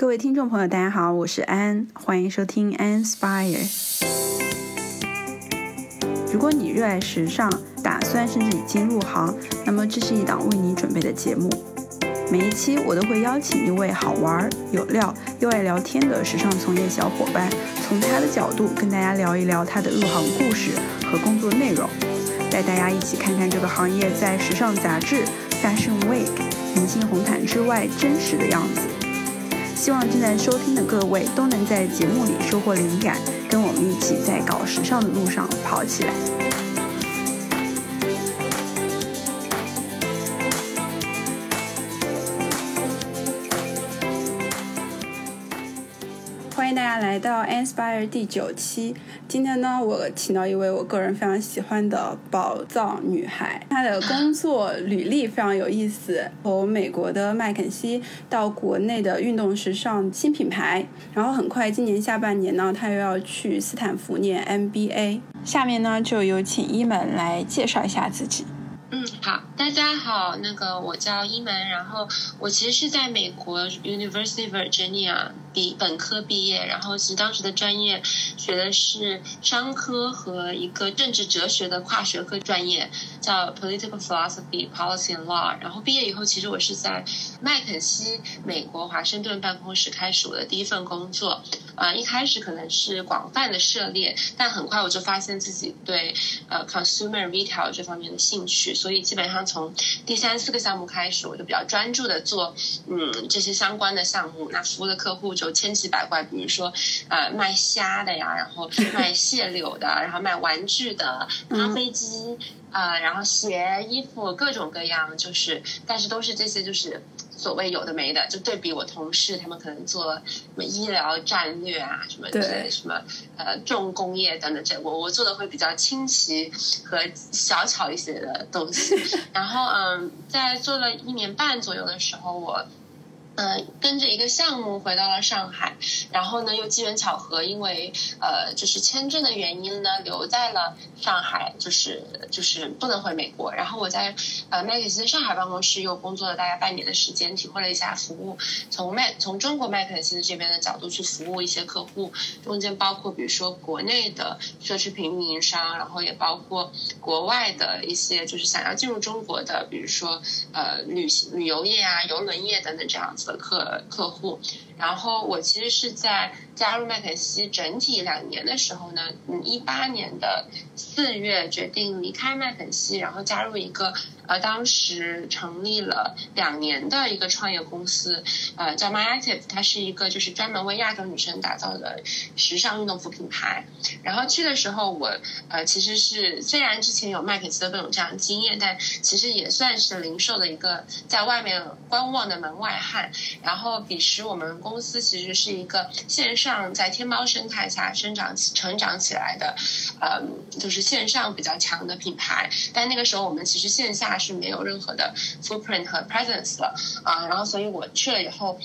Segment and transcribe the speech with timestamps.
[0.00, 3.66] 各位听众朋友，大家好，我是安，欢迎收听 Inspire。
[6.32, 7.50] 如果你热爱时尚，
[7.82, 11.50] 打算甚至已经入行，那么这是一档为你准备的节目。
[12.30, 17.50] 每一期我都会邀请一位好玩、有料又爱聊天的时尚从业小伙伴，
[17.88, 20.70] 从他的角度跟大家聊一聊他的入行故事
[21.10, 21.90] 和工作内容，
[22.52, 25.24] 带大家一起看看这个行业在时尚杂志、
[25.60, 26.30] Fashion Week、
[26.76, 28.82] 明星红毯之外真实的样子。
[29.88, 33.16] 希望正在收听的各位都能在节目里收获灵感，
[33.48, 36.37] 跟我们一起在搞时尚的路上跑起来。
[47.18, 48.94] 来到 Inspire 第九期，
[49.26, 53.60] 今天呢，我请到一位我个人非常喜欢的宝藏女孩。
[53.68, 58.00] 她的工作履历非常有意思，从美国的麦肯锡
[58.30, 65.20] 到国内的运动时尚新品牌，然后很快今年下半年呢，她又要去斯坦福念 MBA。
[65.44, 68.46] 下面呢，就有请伊门来介绍一下自己。
[68.90, 72.06] 嗯，好，大家好，那个我叫伊门，然后
[72.38, 82.90] 我其实是在美国 University of Virginia 毕本科毕业，然后其实当时的专业学的是商科和一个政治哲学的跨学科专业，
[83.20, 85.58] 叫 Political Philosophy Policy and Law。
[85.60, 87.04] 然后毕业以后，其实我是在
[87.40, 91.42] 麦肯锡美国华盛顿办公室开始我的第一份工作。
[91.74, 96.12] 啊，一开始可能是广泛的涉猎，但很快我就发现自己对
[96.48, 99.72] 呃 consumer retail 这方面的兴趣，所以基本上从
[100.04, 102.52] 第三四个项目开始，我就比较专注的做
[102.88, 104.50] 嗯这些相关的项目。
[104.50, 106.72] 那服务的客户就千奇百怪，比如说
[107.08, 112.36] 呃卖虾的呀，然后卖蟹柳的，然后卖玩具的，咖啡机
[112.72, 117.02] 啊，然后鞋、衣服各种各样，就是但是都是这些就是。
[117.38, 123.00] 所谓有的没的，就对比我同事，他们可能做什么医疗战略啊，什么对什么
[123.36, 126.50] 呃重工业等等，这我我做的会比较清奇
[126.84, 128.96] 和小巧一些的东西。
[129.32, 132.66] 然后嗯，在做了一年半左右的时候，我。
[133.38, 135.76] 嗯，跟着一个项目回到了上海，
[136.10, 143.52] 然后呢，又机缘巧合，因为呃，就是签证的原因呢，留在了上海，就是就是不能回美国。
[143.54, 144.12] 然后我在
[144.50, 148.36] 呃麦肯锡上海办公室又工作了大概半年的时间，体会了一下服务
[148.70, 152.12] 从麦从中国麦肯锡的这边的角度去服务一些客户，
[152.42, 160.20] 中间包括比如说国内的奢侈品运营商，然后也包括国外的一些就是想要进入中国的，比如说
[160.52, 163.27] 呃旅行旅游业啊、游轮业等等这样子。
[163.28, 164.40] 的客客户，
[164.78, 173.92] 然后我其实是在加入麦肯锡整体两年的时候呢，嗯，一八年的四月决定离开麦肯锡，然后加入一个。
[174.28, 178.22] 呃，当时成立了两年的一个创业公司，
[178.56, 182.02] 呃，叫 MyActive，它是一个就是专门为亚洲女生打造的
[182.36, 183.64] 时尚运动服品牌。
[184.02, 185.16] 然后去的时候，我
[185.48, 193.10] 呃其实是虽然之前有麦肯锡的各种这样经验，但其实也算是零售的一个在外面观望的门外汉。
[193.42, 199.56] 然后彼时我们公司其实是一个线上在天猫生态下生长成长起来的，
[200.00, 200.20] 呃，
[200.60, 202.50] 就是线上比较强的品牌。
[202.74, 204.17] 但那个时候我们其实线下。
[204.18, 206.74] 是没有任何的 footprint 和 presence 的
[207.04, 208.58] 啊，然后所以我去了以后。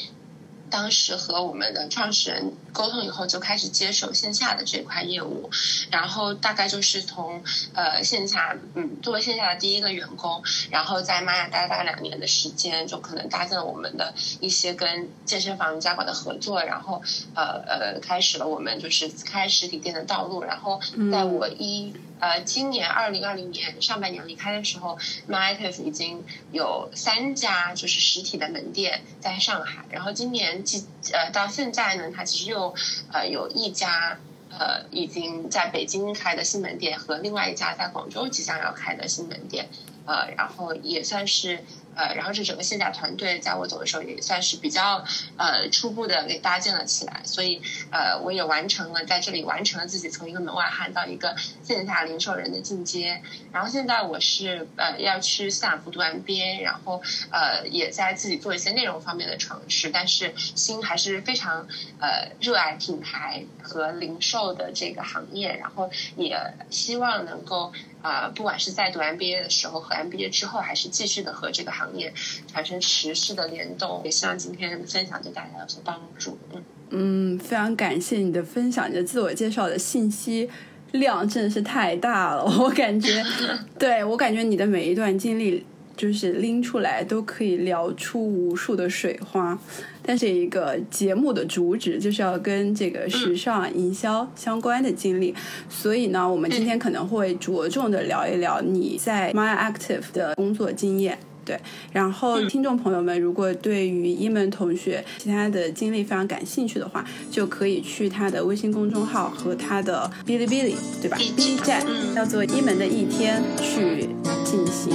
[0.69, 5.51] 当时和我们的创始人沟通以后，就开始接手线下的这块业务，
[5.91, 7.43] 然后大概就是从
[7.75, 17.03] 呃线下，嗯，作为线下的第一个员工，然后在玛雅待了大概两年的时间，就可能搭建了我们的一些跟健身房、瑜伽馆的合作，然后
[17.35, 20.41] 呃呃开始了我们就是开实体店的道路。
[20.41, 20.81] 然后
[21.11, 24.97] 在我一呃今年二零二零年上半年离开的时候
[25.27, 30.63] ，MyActive 已经有三家就是实体的门店在上海，然后今年。
[31.11, 32.73] 呃，到现在呢，它其实又
[33.11, 34.17] 呃有一家
[34.49, 39.67] 呃已经在北京开的新门店和另外一家在广州即将要开的新门店，
[40.05, 41.63] 呃，然后也算是。
[41.95, 45.03] 呃，然后这整个线下团队在我走的时候也算是比较
[45.37, 47.61] 呃初步的给搭建了起来，所以
[47.91, 53.21] 呃我也完成了在这里完成了自己从一个门外汉到一个线下零售人的进阶。
[53.51, 57.01] 然后现在我是呃要去斯坦福读 MBA，然后
[57.31, 61.67] 呃也在自己做一些内容方面的尝试，但是心还是非常
[61.99, 66.37] 呃热爱品牌和零售的这个行业，然后也
[66.69, 67.71] 希望能够。
[68.03, 72.13] 啊，不管是在读 MBA 的时候和 MBA 之后，还是继续的和这个行业
[72.45, 76.37] 产生持续的联动，也希望今天分享对大家有所帮助。
[76.53, 76.63] 嗯
[76.95, 80.47] 嗯，非常感谢你的分享，你的自我介绍的信息
[80.91, 83.23] 量真的是太大了， 我感觉，
[83.79, 85.65] 对我感觉你的每一段经历
[85.97, 89.57] 就是拎出来都可以聊出无数的水花。
[90.05, 95.33] 但是一个节目的主旨就是要跟这个时尚营销相关的经历，
[95.69, 101.17] 所以呢，我们今天可能会着重的聊一聊你在 My Active 的工作经验。
[101.45, 101.59] 对，
[101.91, 111.85] 然后听众朋友们，如果对于一门同学其他的经历非常感兴趣的话，就可以去他的微信公众号和他的哔哩哔哩，对吧？B 站
[112.15, 114.07] 叫做一门的一天去
[114.45, 114.93] 进行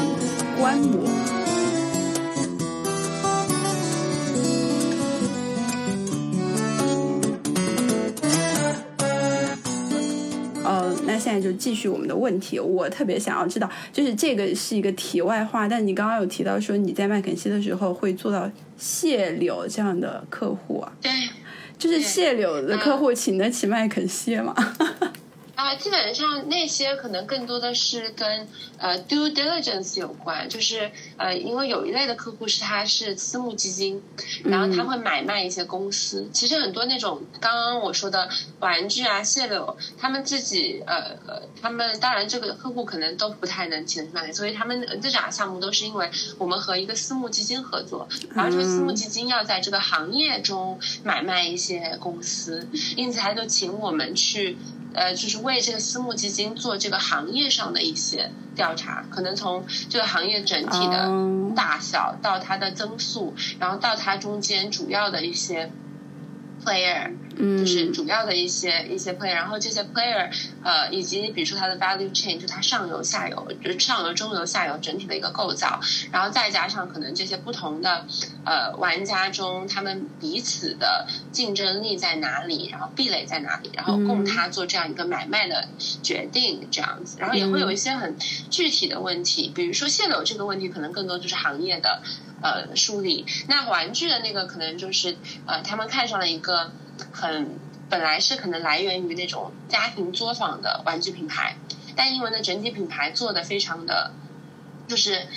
[0.59, 1.48] 观摩。
[10.97, 20.93] 现在就继续我们的问题，我特别想要知道，就是这个是一个题外话，但你刚刚有提到说你在麦肯锡的时候会做到谢柳这样的客户啊？
[21.01, 21.11] 对，
[21.79, 24.55] 就是谢柳的客户请得起麦肯锡吗？
[25.59, 28.47] 啊，基本上那些可能更多的是跟
[28.79, 34.01] 呃 due diligence 有关，就是呃，因为有一类的客户是他是私募基金，
[34.45, 36.31] 然后他会买卖一些公司。
[36.33, 38.29] 其实很多那种刚刚我说的
[38.61, 46.09] 玩具啊、蟹柳，他们自己呃呃，他们当然这个客户可能都不太能请来，所以他们这俩项目都是因为
[46.39, 54.57] 我们和一个私募基金合作，然后这个私募基金要在这个行业中买卖一些公司，因此他就请我们去。
[54.99, 61.09] 呃，就是为这个私募基金做这个行业上的一些调查，可能从这个行业整体的
[61.55, 65.71] 大小到它的增速，然后到它中间主要的一些
[66.65, 67.13] player。
[67.39, 70.29] 就是主要的一些一些 player，然后这些 player，
[70.63, 75.81] 呃，以及比如说它的 value chain，就它上游、下游，就是上游、中游、下游整体的一个构造，
[76.11, 78.07] 然后再加上可能这些不同的
[78.45, 85.69] 呃玩家中，他们彼此的竞争力在哪里，然后壁垒在哪里，然后供他做这样一个买卖的
[86.03, 88.17] 决定，这样子，然后也会有一些很
[88.51, 92.03] 具体的问题，比如说现有这个问题，可能更多就是行业的
[92.43, 96.73] 呃梳理，那玩具的那个可能就是呃他们看上了一个。
[97.13, 101.57] 很本来是可能来源于那种家庭作坊的玩具品牌，
[101.95, 104.11] 但因为呢整体品牌做的非常的，
[104.89, 105.29] 就是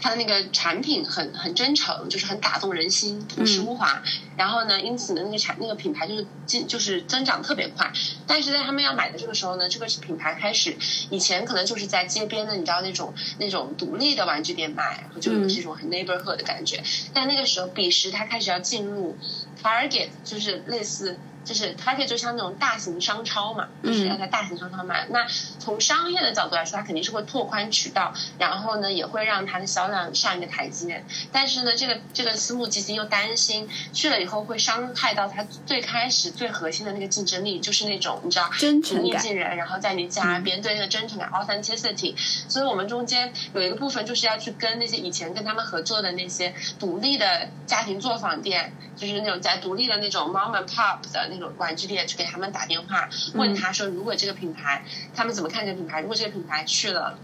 [0.00, 4.02] 它的那个产品很很真诚，就是很打动人心，朴实无华。
[4.36, 7.90] 然后呢，因此呢那个产那个品牌就是进就是增长特别快。
[8.26, 10.76] 但是在他们要买的这个时候呢，这个品牌开始
[11.10, 16.82] 以前可能就是在街边的，你知道那种那种独立的玩具店卖，就有这种很 neighborhood 的感觉。
[17.14, 19.16] 但那个时候，彼时他开始要进入。
[19.62, 25.06] Target 就是类似，就是 Target 就像那种大型商超嘛，就是要在大型商超卖。
[25.10, 25.26] 那
[25.60, 31.04] 从商业的角度来说，它肯定是会拓宽渠道，然后呢，也会让它的销量上一个台阶。
[31.32, 42.14] 但是呢，这个这个私募基金又担心去了以后会伤害到它最开始最核心的那个竞争力，就是那种你知道，真诚感，近人，然后在你家边对那个真诚感 （authenticity）。
[42.48, 49.56] 所以我们中间有一个部分就是要去跟那些以前跟他们合作的那些独立的家庭作坊店，就是那种在。
[49.56, 54.84] 独立的那种 mom and pop 的那种玩具店，去给他们打电话，问他说，如果这个品牌，
[55.14, 56.00] 他们怎么看这个品牌？
[56.00, 57.18] 如果这个品牌去了，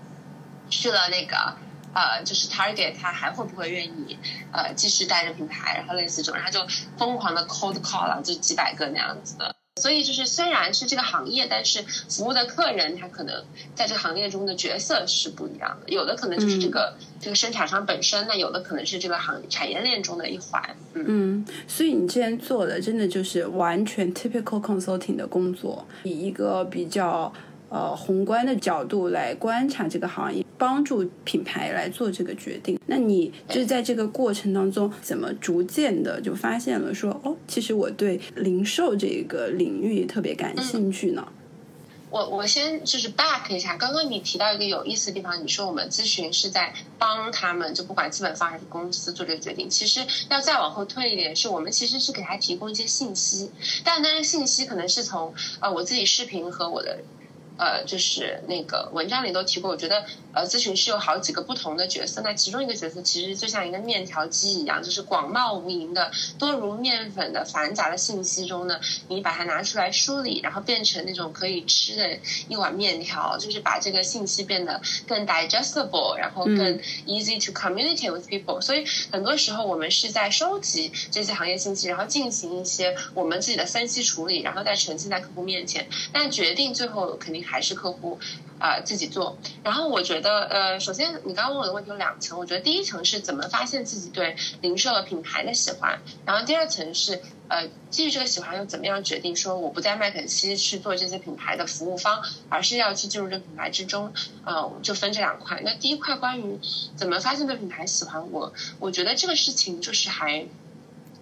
[0.71, 1.57] 去了那个
[1.95, 4.19] 呃，就是 Target，他还会不会愿意
[4.53, 5.77] 呃继续带着品牌？
[5.77, 6.67] 然后类似这种，然后就
[6.97, 9.55] 疯狂的 cold call 了，就几百个那样子的。
[9.81, 13.43] 所以就是虽然是这个行业，但是服务的客人他可能
[13.75, 15.91] 在这个行业中的角色是不一样的。
[15.91, 20.63] 有的可能就是这个这个生产商本身，那有的可能是这个行产业链中的一环。
[20.93, 27.33] 嗯，所以你之前做的真的就是完全 typical consulting 的工作，以一个比较。
[27.73, 32.79] 呃，宏观的角度来观察这个行业，帮助品牌来做这个决定。
[32.85, 41.27] 那你就是在这个过程当中，怎么逐渐的就发现了说，哦，其实我对零售这个领域特别感兴趣呢？
[42.11, 49.71] 我我先就是 back 一下，刚刚你提到一个有意思的地方，你说我们咨询是在帮他们，就不管资本方还是公司做这个决定。
[49.71, 53.51] 其实要再往后推一点，是我们其实是给他提供一些信息，
[53.83, 56.99] 但那个信息可能是从呃我自己视频和我的。
[57.59, 62.23] 呃，就是那个文章里都提过，我觉得呃，咨询师有好几个不同的角色。
[62.23, 72.19] 那其中一个角色其实就像一个面条机一样，就是广袤无垠的多如面粉的繁杂的信息中呢，你把它拿出来梳理，然后变成那种可以吃的
[72.49, 78.61] 一碗面条，就是把这个信息变得更 digestible，然后更 easy to communicate with people。
[78.63, 85.87] 所以很多时候我们是在收集这些行业信息，然后进行一些我们自己的分析处理，然后再呈现在客户面前。
[86.13, 87.42] 但决定最后肯定。
[87.43, 88.19] 还是客户
[88.59, 89.39] 啊、自己做。
[89.65, 104.13] 然后我觉得，呃，首先你刚问我的问题有两层，我觉得第一层是怎么发现自己对零售的品牌的喜欢，然后第二层是呃基于这个喜欢又怎么样决定说我不在麦肯锡去做这些品牌的服务方，而是要去进入这个品牌之中，
[104.45, 105.61] 呃，就分这两块。
[105.65, 106.61] 那第一块关于
[106.97, 110.47] 怎么发现对品牌喜欢我，我觉得这个事情就是还。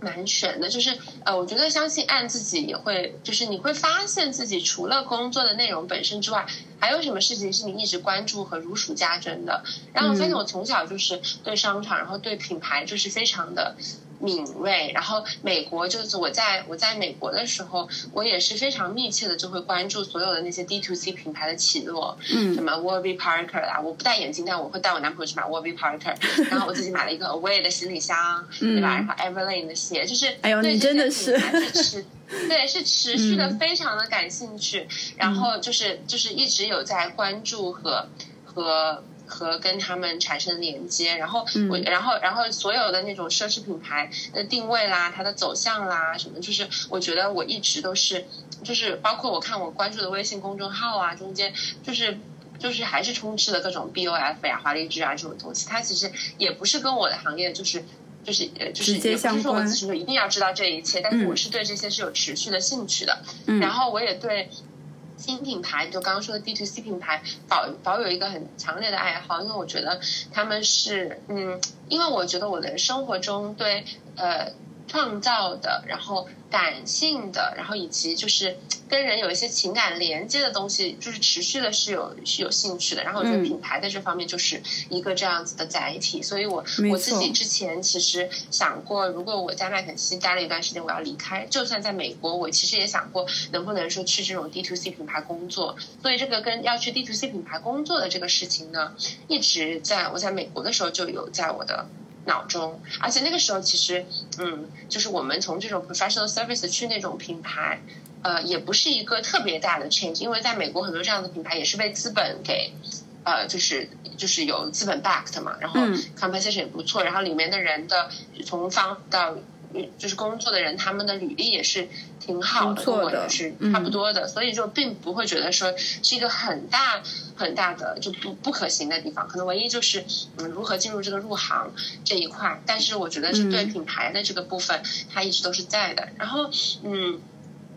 [0.00, 6.46] 蛮悬的，就是呃，我觉得相信按自己也会，就是你会发现自己除了工作的内容本身之外，
[6.78, 9.62] 还有什么事情是你一直关注和如数家珍的。
[9.92, 13.76] 然后我发现我从小就是对商场，然后对品牌就是非常的
[14.20, 14.92] 敏锐。
[14.94, 26.14] 然后美国就是我在我在美国的时候，我也是非常密切的就会关注所有的那些 D to C 品牌的起落，嗯什么 Warby Parker 啦，我不戴眼镜，但我会带我男朋友去买 Warby Parker，
[26.50, 28.96] 然后我自己买了一个 Away 的行李箱，对吧？
[28.96, 31.38] 然后 Everlane 的鞋，就是嗯哎呦对你真的是
[31.72, 32.04] 持
[32.48, 34.86] 对是持续的非常的感兴趣，
[35.16, 38.06] 然后就是就是一直有在关注和
[38.44, 39.02] 和。
[39.30, 48.26] 和跟他们产生连接，然后我，嗯然后，然后所有的那种奢侈品牌的定位啦，它的走向啦，什么，就是我觉得我一直都是，
[48.64, 52.18] 就是包括我看我关注的微信公众号啊，中间就是
[52.58, 57.84] 就是还是充斥了各种 BOF 呀、华丽之啊这种东西，它其实也不是跟我的行业就是。
[58.22, 63.18] 就是呃，就是也不是说我咨询者一定要知道这一切，但是嗯我是对这些是有持续的兴趣的。
[63.46, 64.50] 嗯然后我也对
[65.20, 70.00] 新品牌，就刚刚说的 D to C 品牌，保保有一个很强烈的爱好，因为我觉得
[70.32, 73.84] 他们是，嗯，因为我觉得我的生活中对
[74.16, 74.52] 呃
[74.90, 78.56] 创造的，然后感性的，然后以及就是
[78.88, 83.04] 跟人有一些情感连接的东西，就是持续的是有是有兴趣的。
[83.04, 95.76] 然后我觉得嗯品牌在这方面就是一个这样子的载体，所以我我自己之前其实想过，如果我在麦肯锡待了一段时间，我要离开，就算在美国，我其实也想过能不能说去这种 D to C 品牌工作。
[96.02, 98.92] 所以这个跟要去 D to C 品牌工作的这个事情呢，
[99.28, 101.86] 一直在我在美国的时候就有在我的
[102.30, 104.06] 脑中，而且那个时候其实，
[104.38, 107.80] 嗯，就是我们从这种 professional service 去那种品牌，
[108.22, 112.72] 呃，也不是一个特别大的 change，因为在美国很多这样的品牌也是被资本给。
[113.22, 118.08] 呃，就是就是有资本 backed 嘛，然后嗯 compensation 也不错，然后里面的人的
[118.46, 119.59] 从方到嗯
[119.98, 127.02] 就是工作的人，他们的履历也是挺好的，不错的跟我也是差不多的，所以就并不会觉得说是一个很大
[127.34, 130.04] 很大的就不不可行的地方，可能唯一就是
[130.36, 131.72] 嗯如何进入这个入行
[132.04, 133.70] 这一块，但是我觉得是对嗯。
[133.70, 136.08] 品牌的这个部分，它一直都是在的。
[136.18, 136.50] 然后
[136.82, 137.20] 嗯，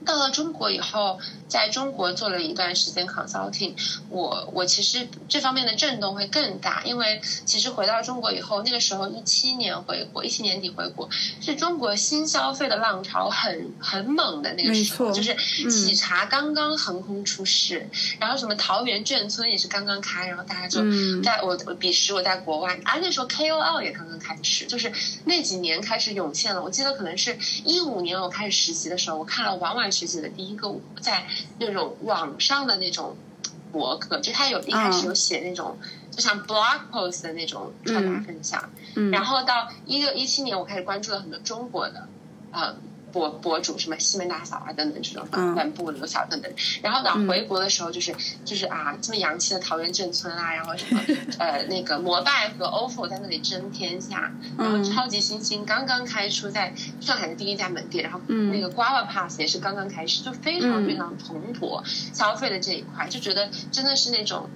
[0.04, 3.74] 到了中国以后，在中国做了一段时间 consulting，
[4.10, 11.10] 我我其实这方面的震动会更大，因为其实回到中国以后，那个时候一七年回国，一七年底回国，
[11.42, 17.88] 是中国新消费的浪潮很很猛的那个时候，就是嗯喜茶刚刚横空出世，
[18.20, 24.92] 然后什么桃园眷村也是刚刚开，然后大家就嗯在我我彼时我在国外，啊那时候 KOL 也刚刚开始，就是
[25.26, 26.62] 那几年开始涌现了。
[26.64, 31.26] 我记得可能是一五年我开始实习的时候，我看了王婉学姐的第一个在
[31.60, 33.16] 那种网上的那种
[33.72, 35.78] 博客，就他有一开始有写那种、
[36.12, 42.08] 就像 blog post 的那种传达分享，嗯，然后到一六一七年，我开始关注了很多中国的，
[42.52, 42.76] 呃，
[43.14, 45.56] 博博主，什么西门大嫂啊等等这种，嗯。
[45.56, 46.52] 本部刘晓等等。
[46.82, 47.28] 然后呢，嗯。
[47.28, 51.00] 回国的时候就是就是啊，这么洋气的桃园镇村啊，然后什么
[51.38, 54.84] 呃那个摩拜和 ofo 在那里争天下，然后嗯。
[54.84, 58.52] 超级星星刚刚开出在上海的第一家门店，然后嗯。
[58.52, 60.88] 那个 Guava Pass 也是刚刚开始，就非常嗯。
[60.88, 61.82] 非常蓬勃
[62.14, 64.50] 消费的这一块，就觉得真的是那种。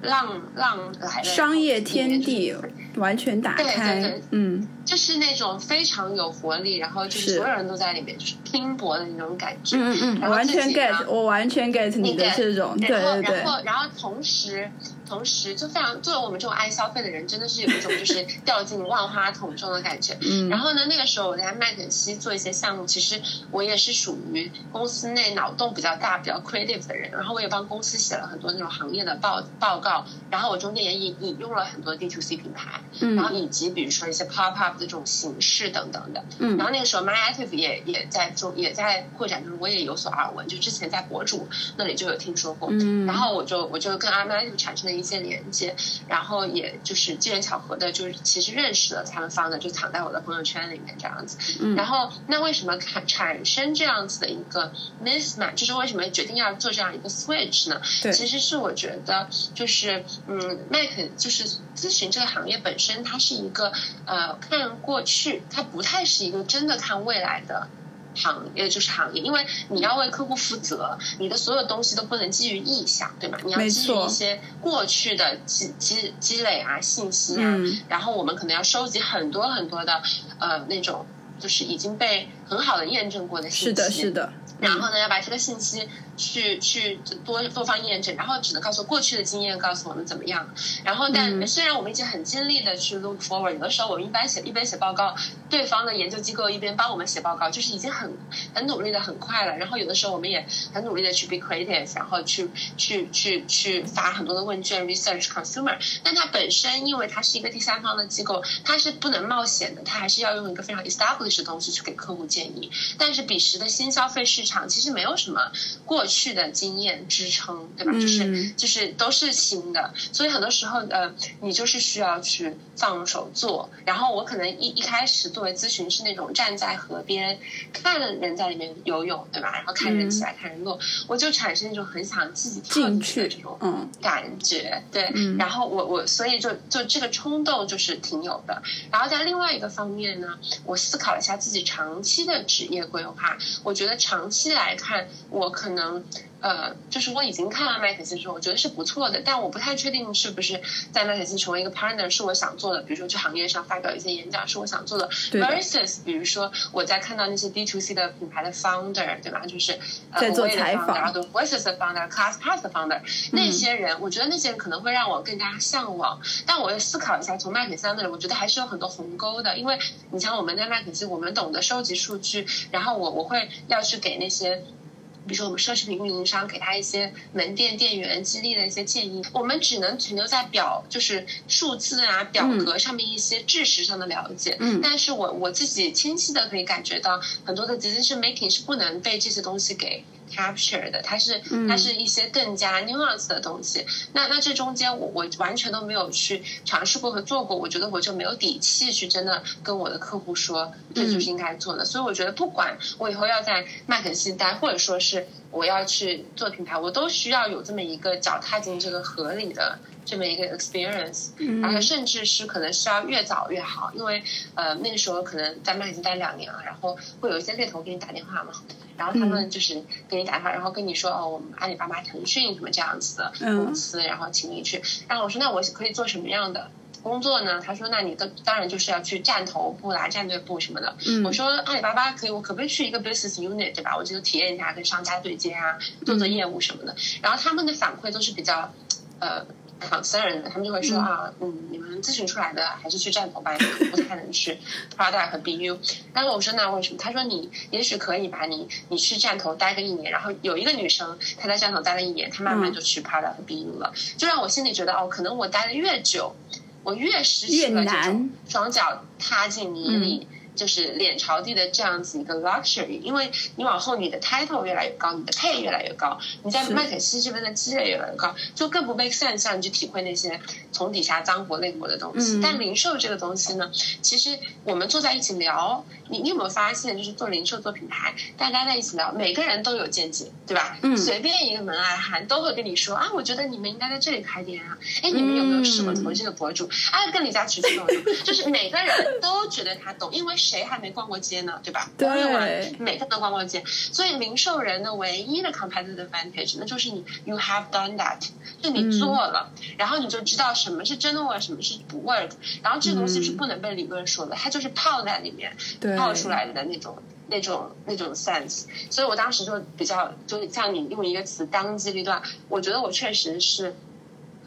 [0.00, 9.76] 浪浪来了，商业天地就是完全打对对开对，嗯就是那种非常有活力，然后就是是所有人都在里面，就是拼搏的那种感觉。
[9.76, 14.70] 嗯嗯嗯，完全 get，我完全 get 你的这种，对然后，对对然，后，然后同时，
[15.06, 20.16] 同时就非常，作为我们这种爱消费的人，真的是有一种就是 掉进万花筒中的感觉。
[20.22, 27.10] 嗯，然后呢，那个时候我在麦肯锡做一些项目，其实我也是属于公司内脑洞比较大、比较 creative 的人。
[27.10, 36.24] 然后我也帮公司写了很多那种行业的报报告，然后我中间也引引用了很多 D to C 品牌，然后嗯以及比如说一些 pop up 的这种形式等等的。
[36.38, 42.68] 嗯然后那个时候 MyActive 也也在做也在扩展，就是我也有所耳闻，就之前在博主那里就有听说过。
[42.72, 45.76] 嗯，然后我就我就跟 MyActive 产生了一些连接，
[46.08, 51.38] 然后也就是机缘巧合的，就是其实认识了他们方的，就藏在我的朋友圈里面这样子。
[51.60, 54.72] 嗯然后那为什么产产生这样子的一个
[55.04, 57.80] mismatch，就是为什么决定要做这样一个 switch 呢？
[58.02, 63.72] 对其实是我觉得就是嗯，麦肯就是咨询这个行业本身，它是一个
[64.06, 67.68] 呃看过去，它不太是一个真的看未来的
[68.14, 73.38] 行业就是行业，因为你要为客户负责，你的所有东西都不能基于臆想，对吗？
[73.44, 77.56] 你要基于一些过去的积积积累啊、信息啊，
[77.88, 80.02] 然后我们可能要收集很多很多的
[80.38, 81.06] 呃那种
[81.38, 84.32] 就是已经被很好的验证过的信息，是的，是的。
[84.60, 90.48] 然后呢，要把这个信息去去多多方验证，然后只能告诉过去的经验告诉我们怎么样。
[90.84, 95.14] 然后，但虽然我们已经很尽力的去 look forward，有的时候我们一般写一边写报告，
[95.48, 98.16] 对方的研究机构一边帮我们写报告，就是已经很
[98.54, 99.56] 很努力的很快了。
[99.56, 105.78] 然后有的时候我们也很努力的去 be creative，然后去去去去发很多的问卷 research consumer。
[106.02, 112.70] 但它本身因为它是一个第三方的机构，它是不能冒险的，它还是要用一个非常 established 的东西去给客户建议。
[112.98, 115.52] 但是彼时的新消费市场其实没有什么
[115.84, 117.92] 过去的经验支撑，对吧？
[117.92, 123.70] 就是就是都是新的，所以很多时候呃，你就是需要去放手做。
[123.84, 127.38] 然后我可能一一开始作为咨询是那种站在河边
[127.72, 129.52] 看人在里面游泳，对吧？
[129.52, 133.58] 然后看人起来看人落，我就产生一种很想自己跳进去的这种
[134.00, 135.12] 感觉，对。
[135.36, 138.62] 然后我我所以就就这个冲动就是挺有的。
[138.92, 144.76] 然后在另外一个方面呢，我思考了一下自己长期的职业规划，我觉得长期期来。
[144.76, 146.02] 看，我可能，
[146.40, 150.60] 呃，就是我已经看了麦肯锡之后，我觉得是不错的，但我不太确定是不是
[150.92, 159.44] 在麦肯锡成为一个 partner 是我想做的，比如说去行业上发表一些演讲是我想做的，versus 比如说我在看到那些 D to C 的品牌的 founder，对吧？
[159.46, 159.76] 就是
[160.16, 163.00] 在做采访，然后 versus founder，ClassPass 的 founder，
[163.32, 169.76] 那些人，我觉得那些人可能会让我更加向往，但我思考一下，从麦肯锡那里，我觉得还是有很多鸿沟的，因为
[170.12, 174.62] 你像我们在麦肯锡，我们懂得收集数据，然后我我会要去给那些。
[175.28, 184.56] 比如说，我们奢侈品运营商给他一些门店店员激励的一些建议，我们只能停留在表，就是数字啊、表格上面一些知识上的了解。
[184.58, 190.02] 嗯，但是我我自己清晰的可以感觉到，很多的 decision making 是不能被这些东西给。
[190.28, 193.84] Capture 的，它是它是一些更加 nuance 的东西。
[194.12, 201.84] 那那这中间我我完全都没有去尝试过和做过，我觉得我就没有底气去真的跟我的客户说这就是应该做的。
[201.84, 209.78] 所以我觉得不管我以后要在麦肯锡待，或者说是我要去做品牌，我都需要有这么一个脚踏进这个河里的
[210.08, 211.28] 这么一个 experience，
[211.60, 214.22] 然后甚至是可能是要越早越好，因为
[214.54, 218.52] 呃那个时候可能在麦已经待两年了，然后会有一些猎头给你打电话嘛。
[218.96, 224.82] 然后他们就是给你打电话，然后跟你说哦，我们阿里巴巴、腾讯什么这样子的公司，然后请你去。
[225.06, 226.68] 然后我说那我可以做什么样的
[227.00, 227.60] 工作呢？
[227.60, 230.96] 他说那你的当然就是要去站头部啦、战队部什么的。
[231.24, 233.96] 我说阿里巴巴可以，我可不可以去一个 business unit 对吧？
[233.96, 236.96] 我就体验一下跟商家对接啊，做做业务什么的。
[237.22, 238.72] 然后他们的反馈都是比较
[239.20, 239.46] 呃。
[239.80, 243.56] Concern 的，他们就会说啊，嗯，你们咨询出来的还是去站头吧，
[243.90, 244.58] 不太能去
[244.96, 245.78] product 和 BU。
[246.12, 246.98] 但是我说那为什么？
[246.98, 256.34] 他说你也许可以吧，你你去站头待个一年，然后有一个女生她在站头待了一年，她慢慢就去 product 和 BU 了，就让我心里觉得哦，可能我待的越久，
[256.82, 260.26] 我越失去了这种双脚踏进泥里。
[260.58, 270.40] 就是脸朝地的这样子一个 luxury，因为你往后你的 title 越来越高，你的 pay 越来越高，你在麦肯锡这边的积累越来越高，就更不 make sense 让你去体会那些
[270.72, 272.40] 从底下脏活累活的东西。
[272.42, 273.70] 但零售这个东西呢，
[274.02, 280.76] 其实我们坐在一起聊，你你有没有发现，就是做零售做品牌，大家在一起聊，每个人都有见解，对吧？
[280.82, 280.96] 嗯。
[280.96, 286.68] 随便一个门外汉都会跟你说啊，我觉得你们应该在这里开店啊，哎，你们有没有试过投这个博主？
[286.90, 287.86] 啊，跟李佳琦这种，
[288.24, 290.34] 就是每个人都觉得他懂，因为。
[290.48, 291.60] 谁还没逛过街呢？
[291.62, 291.90] 对吧？
[291.98, 298.18] 对，每个人都逛过街，所以零售人的唯一的 competitive advantage，那就是你 you have done that，
[298.62, 302.30] 就你做了，然后你就知道什么是真的 work，什么是不 work，
[302.62, 305.54] 然后这个东西是不能被理论说的，它就是泡在里面
[305.98, 306.96] 泡出来的那种
[307.28, 308.64] 那种那种 sense。
[308.90, 313.74] 所以我当时就比较，就像你用一个词当机立断，我觉得我确实是。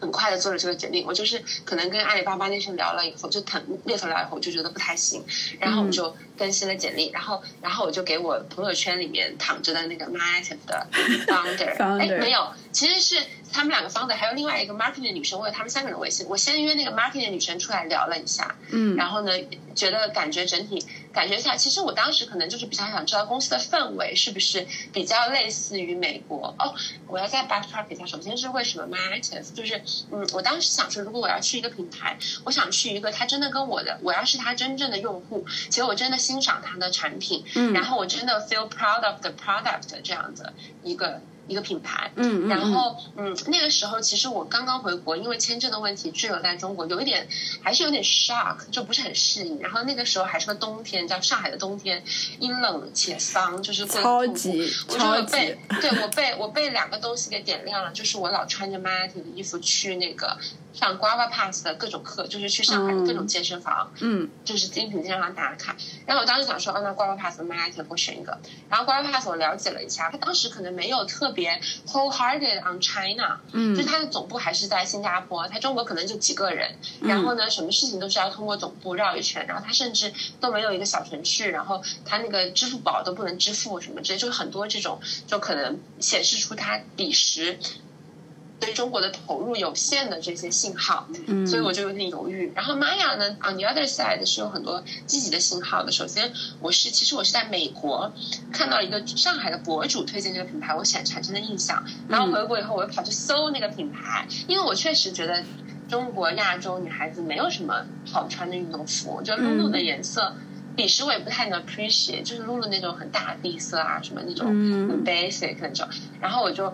[0.02, 5.24] 很快的做了这个决定，我就是可能跟阿里巴巴那时候聊了以后，就腾猎头聊以后，就觉得不太行，
[5.60, 10.88] 然后我就更新了简历，然后然后我就给我朋友圈里面躺着的那个 m a t i v 的
[11.28, 13.22] founder，哎，没有，其实是。
[13.54, 16.26] 他们两个 founder，还有另外一个 marketing 的女生，我有他们三个人微信。
[16.30, 19.34] 我先约那个 marketing 的女生出来聊了一下，嗯，然后呢，
[19.76, 26.56] 觉得感觉整体感觉下，其实我当时可能就是比较想知道公司的氛围是不是比较类似于美国。
[26.60, 26.74] 哦，
[27.08, 41.22] 我要再 backtrack 一下，首先是为什么 m a t i v e 就是，嗯，我当时想说，如果我要去一个品牌，我想去一个他真的跟我的，我要是他真正的用户，其实我真的欣赏他的产品，嗯，然后我真的 feel proud of the product 这样的一个。
[41.48, 42.12] 一个品牌。
[42.16, 47.28] 嗯嗯，然后嗯，那个时候其实我刚刚回国，因为签证的问题滞留在中国，有一点
[47.62, 49.60] 还是有点 shock，就不是很适应。
[49.60, 52.04] 然后那个时候还是个冬天，叫上海的冬天，
[52.40, 55.58] 阴冷且丧，就是超级超级。
[55.82, 60.38] 对我被我被两个东西给点亮了，就是我老穿着 Matty 的衣服去那个。
[60.74, 65.76] 上 Guava Pass 的各种课，就是去上海的各种健身房，嗯，就是精品健身房打卡。
[66.06, 68.38] 然后我当时想说，哦，那 Guava Pass 和 Matic 我选一个。
[68.70, 76.76] 然后 Guava Pass 我了解了一下，他当时可能没有特别 wholehearted on China，嗯，就是他的总部还是在新加坡，他中国可能就几个人。
[77.02, 87.60] 然后呢，什么事情都是要通过总部绕一圈，然后他甚至都没有一个小程序，然后他那个支付宝都不能支付什么之类，就是很多这种就可能显示出他彼时。
[88.62, 92.52] 对中国的投入有限的这些信号，嗯，所以我就有点犹豫。
[92.56, 95.92] 然后玛雅呢，on the other side 是有很多积极的信号的。
[95.92, 98.14] 首先，我是其实我是在美国
[98.54, 101.84] 看到一个上海的博主推荐这个品牌，我产产生的印象。
[102.08, 105.44] 然后回国以后，我又跑去搜那个品牌，因为我确实觉得
[105.90, 109.16] 中国亚洲女孩子没有什么好穿的运动服。
[109.16, 110.36] 我觉得露露的颜色，
[110.76, 115.88] 彼时我也不太能 appreciate，就是露露那种很大地色啊，什么那种很 basic 那种。
[116.22, 116.72] 然后我就。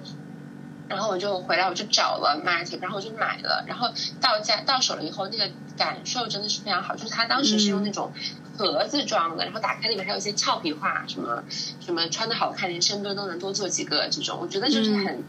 [0.87, 3.63] 然后我就回来，我就找了 Matic，然后我就买了。
[3.67, 3.89] 然后
[4.21, 6.95] 到家到手了以后，那个感受真的是非常好。
[6.95, 8.11] 就是它当时是用那种
[8.57, 11.43] 盒子装的，然后打开里面还有一些俏皮话，什么
[11.79, 14.39] 什么穿的好看，连深蹲都能多做几个这种。
[14.41, 15.23] 我觉得就是很。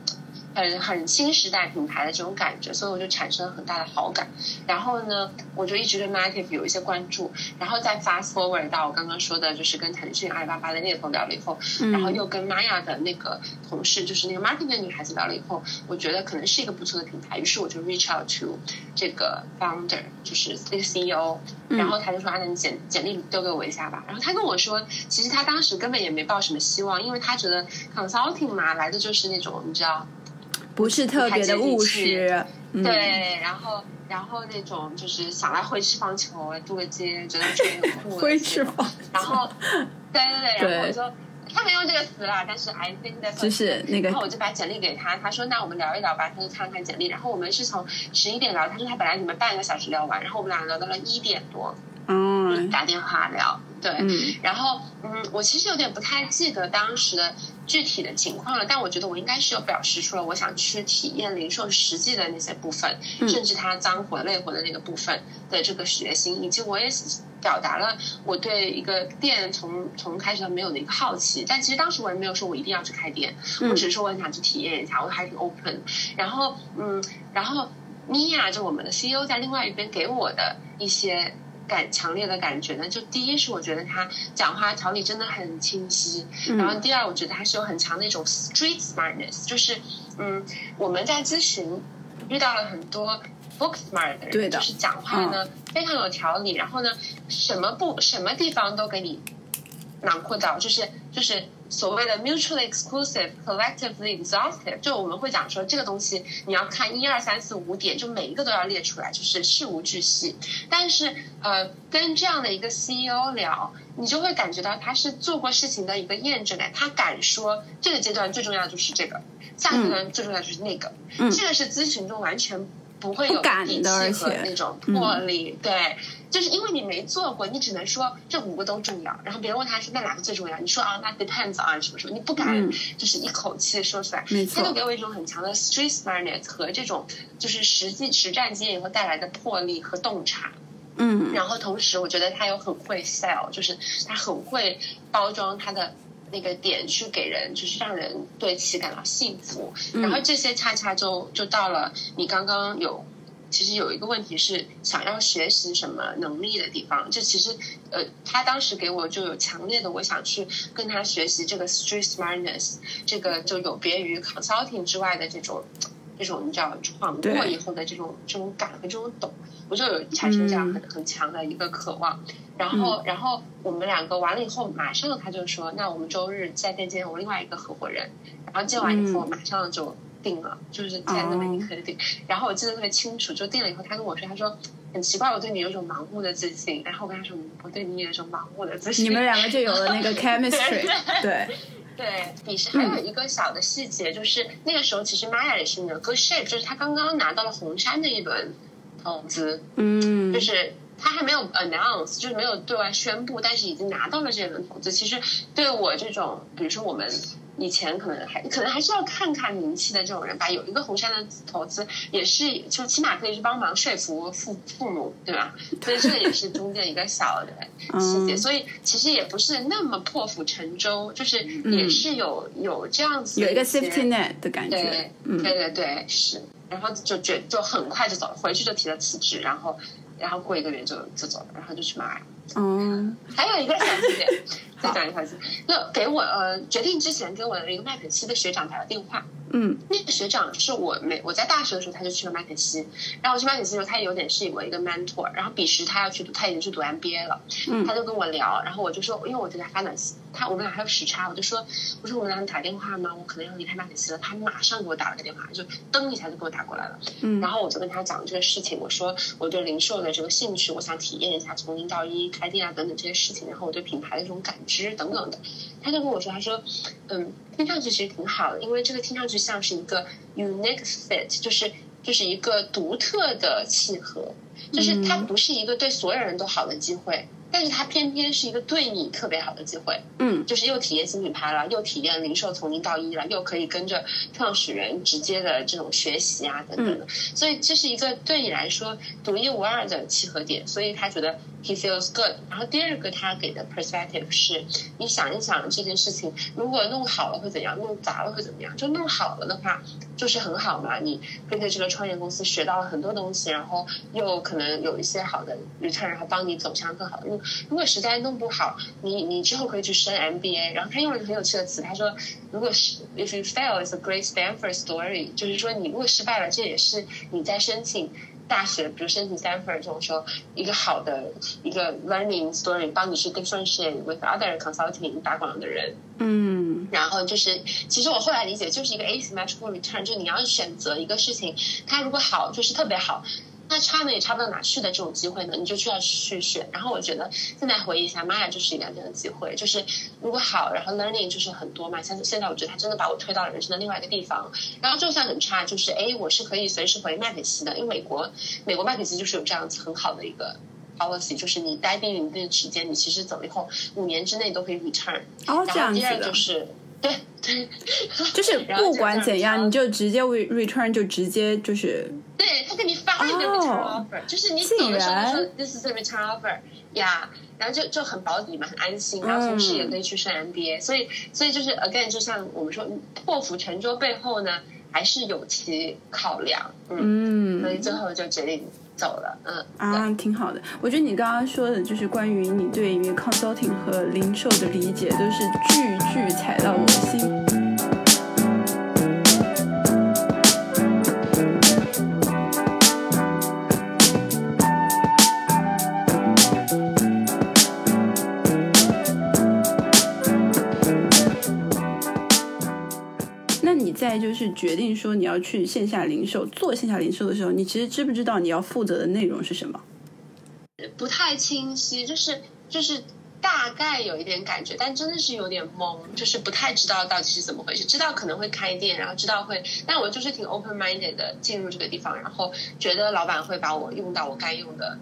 [0.58, 4.28] 很很新时代品牌的这种感觉，所以我就产生了很大的好感。
[4.66, 7.30] 然后呢，我就一直对 Matic 有一些关注。
[7.60, 11.56] 然后再 fast forward 到我刚刚说的，就是跟腾讯、阿里巴巴的猎头聊了以后，
[11.92, 17.38] 然后又跟 Maya 的那个同事，就是那个 marketing 的女孩子聊了以后，我觉得可能是一个不错的品牌。
[17.38, 18.58] 于是我就 reach out to
[18.96, 21.38] 这个 founder，就是那个 CEO。
[21.68, 30.06] 然后他就说：“啊，那你简简历丢给我一下吧。”然后他跟我说，其实他当时根本也没抱什么希望，因为他觉得 consulting 嘛，来的就是那种你知道。
[30.78, 38.10] 不是特别的务实，对，然后然后那种就是想来回吃方球，度个街，觉得特别 酷。
[38.16, 39.50] 会吃棒，然后，
[40.12, 41.12] 对对对，然后我说
[41.52, 51.74] 他没用这个词啦，但是 I think that 就是那个，然后我就把简历给他，他说那我们聊一聊吧，他就看了看简历，然后我们是从十一点聊，他说他本来你们半个小时聊完，然后我们俩聊到了一点多，
[52.06, 53.60] 嗯，打电话聊。
[53.80, 53.92] 对，
[54.42, 57.32] 然后嗯，我其实有点不太记得当时的
[57.68, 66.88] 具体的情况了，但我觉得我应该是有表示出了我想去体验零售实际的那些部分，甚至它脏活累活的那个部分的这个决心，以及我也
[67.40, 71.44] 表达了我对一个店从从开始到没有的一个好奇。
[71.46, 75.82] 但其实当时我也没有说我一定要去开店，我只是说我想去体验一下，我还挺 open。
[76.16, 77.04] 然后嗯，
[77.34, 77.68] 然后
[78.08, 81.34] 米娅就我们的 CEO 在另外一边给我的一些。
[81.68, 86.26] 感强烈的感觉呢，就第一是我觉得他讲话条理真的很清晰，
[86.56, 89.76] 然后第二我觉得他是有很强的一种 street smartness，就是
[90.18, 90.44] 嗯
[90.78, 91.80] 我们在咨询
[92.28, 93.22] 遇到了很多
[93.58, 96.90] book smart 的人，就是讲话呢非常有条理，然后呢
[97.28, 99.20] 什么不什么地方都给你
[100.02, 101.44] 囊括到，就是就是。
[101.68, 110.36] 所谓的 mutually exclusive, collectively exhaustive，就我们会讲说这个东西你要看一二三四五点，就每一个都要列出来，就是事无巨细。
[110.70, 119.20] 但是呃，跟这样的一个 CEO 聊，你就会感觉到他是做过事情的一个验证感，他敢说这个阶段最重要就是这个，
[119.56, 122.66] 下个阶段最重要就是那个，这个是咨询中完全。
[123.00, 125.96] 不会有底气和那种魄力，对，
[126.30, 129.18] 就是因为你没做过，你只能说这五个都重要。
[129.24, 134.24] 然后别人问他是那哪个最重要，你说啊，那 depends on 什么什么，你不敢就是一口气说出来。
[134.54, 137.06] 他就给我一种很强的 street smartness 和这种
[137.38, 140.52] 就是实际实战经验以后带来的魄力和洞察。
[140.96, 144.78] 嗯，然后同时我觉得他又很会 sell，就是他很会
[145.10, 145.94] 包装他的。
[146.30, 149.72] 那个点去给人，就是让人对其感到幸福。
[149.94, 153.02] 然后这些恰恰就就到了你刚刚有，
[153.50, 157.10] 其实有一个问题是想要学习什么能力的地方。
[157.10, 157.56] 就其实
[157.90, 165.64] 呃，他当时给我就有强烈的我想去跟他学习这个 street smartness，这个就有别于 consulting 之外的这种
[166.18, 169.32] 这种你知道闯过以后的这种这种感和这种懂，
[169.68, 172.22] 我就有产生这样很很强的一个渴望。
[172.58, 178.10] 然后，然后我们两个完了以后，马上他就说：“那我们周日在店见我另外一个合伙人。”
[178.52, 181.96] 然后见完以后，马上就定了，就是在那边你可以定。
[182.26, 184.56] 然后我记得特别清楚，就定了以后，他跟我说：“他说
[184.92, 190.88] 很奇怪，我对你有种盲目的自信。”然后我跟他说：“我对你也有种盲目的自信。”你们两个就有了那个 chemistry。
[191.22, 191.48] 对
[191.96, 198.54] 对，彼时还有一个小的细节，就是那个时候其实 Maya 也是你的 Good Shape，就是他刚刚拿到了红杉的一轮
[199.02, 200.74] 投资，嗯，就是。
[200.98, 204.90] 他还没有 announce，就是没有对外宣布，但是已经拿到了这轮投资。
[204.92, 205.20] 其实
[205.54, 207.08] 对我这种，比如说我们。
[207.60, 215.56] 以前可能还可能还是要看看名气的这种人吧，有一个红杉的投资也是，就起码可以去帮忙说服父父母，对吧？
[215.82, 217.52] 所以这个也是中间一个小的
[217.98, 229.76] 细节，所以其实也不是那么破釜沉舟，就是也是有有这样子有一个 safety net 的感觉，对，对对对，是，然后就觉就很快就走，回去就提了辞职，然后
[230.18, 232.22] 然后过一个月就就走了，然后就去买。
[232.56, 234.26] 嗯，还有一个小细节，
[234.80, 239.24] 再讲一个小细节，那给我呃决定之前给我的一个麦肯锡的学长打了电话。
[239.52, 242.86] 嗯，那个学长是我没我在大学的时候他就去了麦肯锡，
[243.22, 251.66] 然后我去麦肯锡的时候他有点是我一个 mentor，然后彼时他要去读他已经去读 MBA 了，嗯，他就跟我聊，然后我就说因为我就在发短信，他我们俩还有时差，我就说
[252.02, 253.14] 我说我们俩打电话吗？
[253.14, 265.38] 我可能要离开麦肯锡了，他马上给我打了个电话，就噔一下就给我打过来了，嗯，然后我就跟他讲这个事情，我说我对零售的这个兴趣，我想体验一下从零到一开店啊等等这些事情，然后我对品牌的这种感知等等的，
[265.82, 266.62] 他就跟我说他说
[267.08, 267.32] 嗯。
[267.58, 271.72] 听上去其实挺好的，因为这个听上去像是一个 unique fit，就是
[272.04, 274.32] 就是一个独特的契合，
[274.72, 277.26] 就是它不是一个对所有人都好的机会。
[277.50, 292.36] 但是它偏偏是一个对你特别好的机会，嗯，就是又体验新品牌了，又体验零售从零到一了，又可以跟着创始人直接的这种学习啊等等的，所以这是一个对你来说独一无二的契合点，所以他觉得 he feels good。
[292.50, 294.64] 然后第二个他给的 perspective 是，
[294.98, 298.76] 你想一想这件事情，如果弄好了会怎样，弄砸了会怎么样？
[298.76, 299.82] 就弄好了的话，
[300.16, 307.37] 就是很好嘛，你跟着这个创业公司学到了很多东西，然后又可能有一些好的 return，然后帮你走向更好的路。
[307.68, 310.72] 如果实在弄不好，你你之后可以去升 MBA。
[310.74, 312.14] 然后他用了一个很有趣的词，他说
[312.52, 318.10] ：“如果是 if you fail, it's a great Stanford story。”就是说，你如果失败了，这也是你在申请
[318.46, 320.24] 大学，比如申请 Stanford 这种时候
[320.54, 325.94] 一个好的一个 learning story，帮你去 differentiate with other consulting 打广的人。
[326.18, 326.88] 嗯。
[326.90, 331.54] 然后就是，其实我后来理解就是一个 asymmetrical return，就你要选择一个事情，
[331.86, 333.22] 它如果好，就是特别好。
[333.68, 336.68] 那差呢也差不到哪去的这种机会呢，你就需要去选。
[336.72, 339.84] 然后我觉得现在回忆一下，妈呀就是一个这样的机会，就是
[340.22, 342.02] 如果好，然后 learning 就是很多嘛。
[342.02, 344.50] 像现在我觉得他真的把我推到了人生的另外一个地方。
[344.80, 348.30] 然后就算很差，就是哎，我是可以随时回麦肯锡的，因为美国
[348.64, 350.56] 美国麦肯锡就是有这样子很好的一个
[350.98, 355.22] policy，就是你待定一定时间，你其实走了以后五年之内都可以 return。
[355.46, 356.08] 哦，这样子的。
[356.08, 356.68] 第二就是。
[357.00, 357.68] 对对，
[358.34, 366.58] 就是 不管怎样，你就直接 return 就直接就是，对他给你发一个 return offer，就是你走的时候说 this is a return offer，
[366.94, 372.86] 呀，然后就就很保底嘛，很安心，然后同时也可以去升 MBA，所以所以就是 again，就像我们说
[373.24, 378.66] 破釜沉舟背后呢，还是有其考量，嗯，所以最后就决定。
[378.98, 380.60] 走了，嗯啊，挺好的。
[380.80, 387.57] 我觉得你刚刚说的就是关于你对于 consulting 和零售的理解，都是句句踩到我心。
[404.20, 409.80] 就是决定说你要去线下零售做线下零售的时候，你其实知不知道你要负责的内容是什么？
[410.96, 413.02] 不太清晰，就是就是
[413.40, 417.84] 大概有一点感觉，但真的是有点懵，就是不太知道到底是怎么回事。
[417.84, 424.98] 知道可能会开店，然后知道会，但我就是挺 open minded 的进入这个地方，然后觉得老板会把我用到我该用的。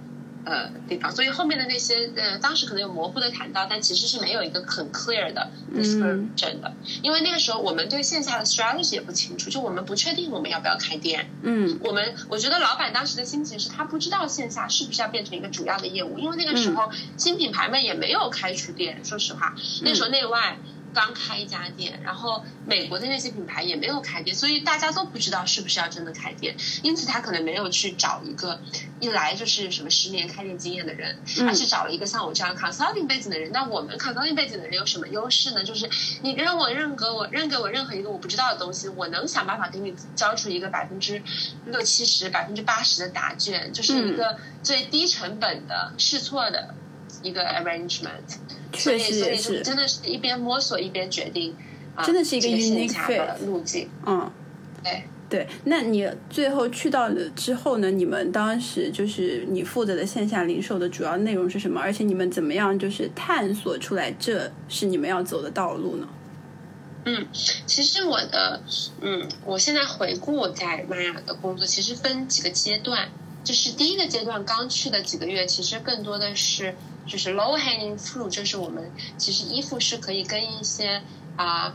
[0.47, 11.29] 呃，地方，所以后面的那些呃，当时可能有模糊的谈到，但其实是没有一个很 clear 的 description 的，因为那个时候我们对线下的 strategy 也不清楚，就我们不确定我们要不要开店。
[11.43, 20.57] 嗯，我们我觉得老板当时的心情是他不知道线下是不是要变成一个主要的业务，因为那个时候新品牌们也没有开出店，说实话，那时候内外。
[20.97, 28.59] 刚开一家店，然后美国的那些品牌也没有开店，所以大家都不知道是不是要真的开店，因此他可能没有去找一个
[28.99, 33.53] 一来就是什么十年开店经验的人，而是找了一个像我这样 consulting 背景的人。
[33.53, 35.63] 那我们 consulting 背景的人有什么优势呢？
[35.63, 35.87] 就是
[36.23, 41.23] 你让我认可我认给我任何一个我不知道的东西，我能想办法给你交出一个百分之
[41.67, 46.75] 六七十、百分之八十的答卷，就是一个最低成本的试错的
[47.23, 48.39] 一个 arrangement。
[48.75, 51.55] 所以，所以就真的是一边摸索一边决定，
[52.05, 53.89] 真的是一个 unique fit 路径。
[54.05, 54.31] 嗯，
[54.83, 55.49] 对对。
[55.65, 57.91] 那你最后去到了之后呢？
[57.91, 61.81] 你们当时就是你负责的线下零售的主要内容是什么？
[61.81, 66.09] 而且你们怎么样就是探索出来这是你们要走的道路呢？
[67.05, 67.27] 嗯，
[67.67, 68.61] 其实我的
[69.01, 73.09] 嗯，我现在回顾在玛雅的工作，其实分几个阶段。
[73.47, 76.75] 就是第一个阶段刚去的几个月，其实更多的是
[77.07, 81.01] 就是 low hanging fruit，就是我们其实衣服是可以跟一些
[81.37, 81.73] 啊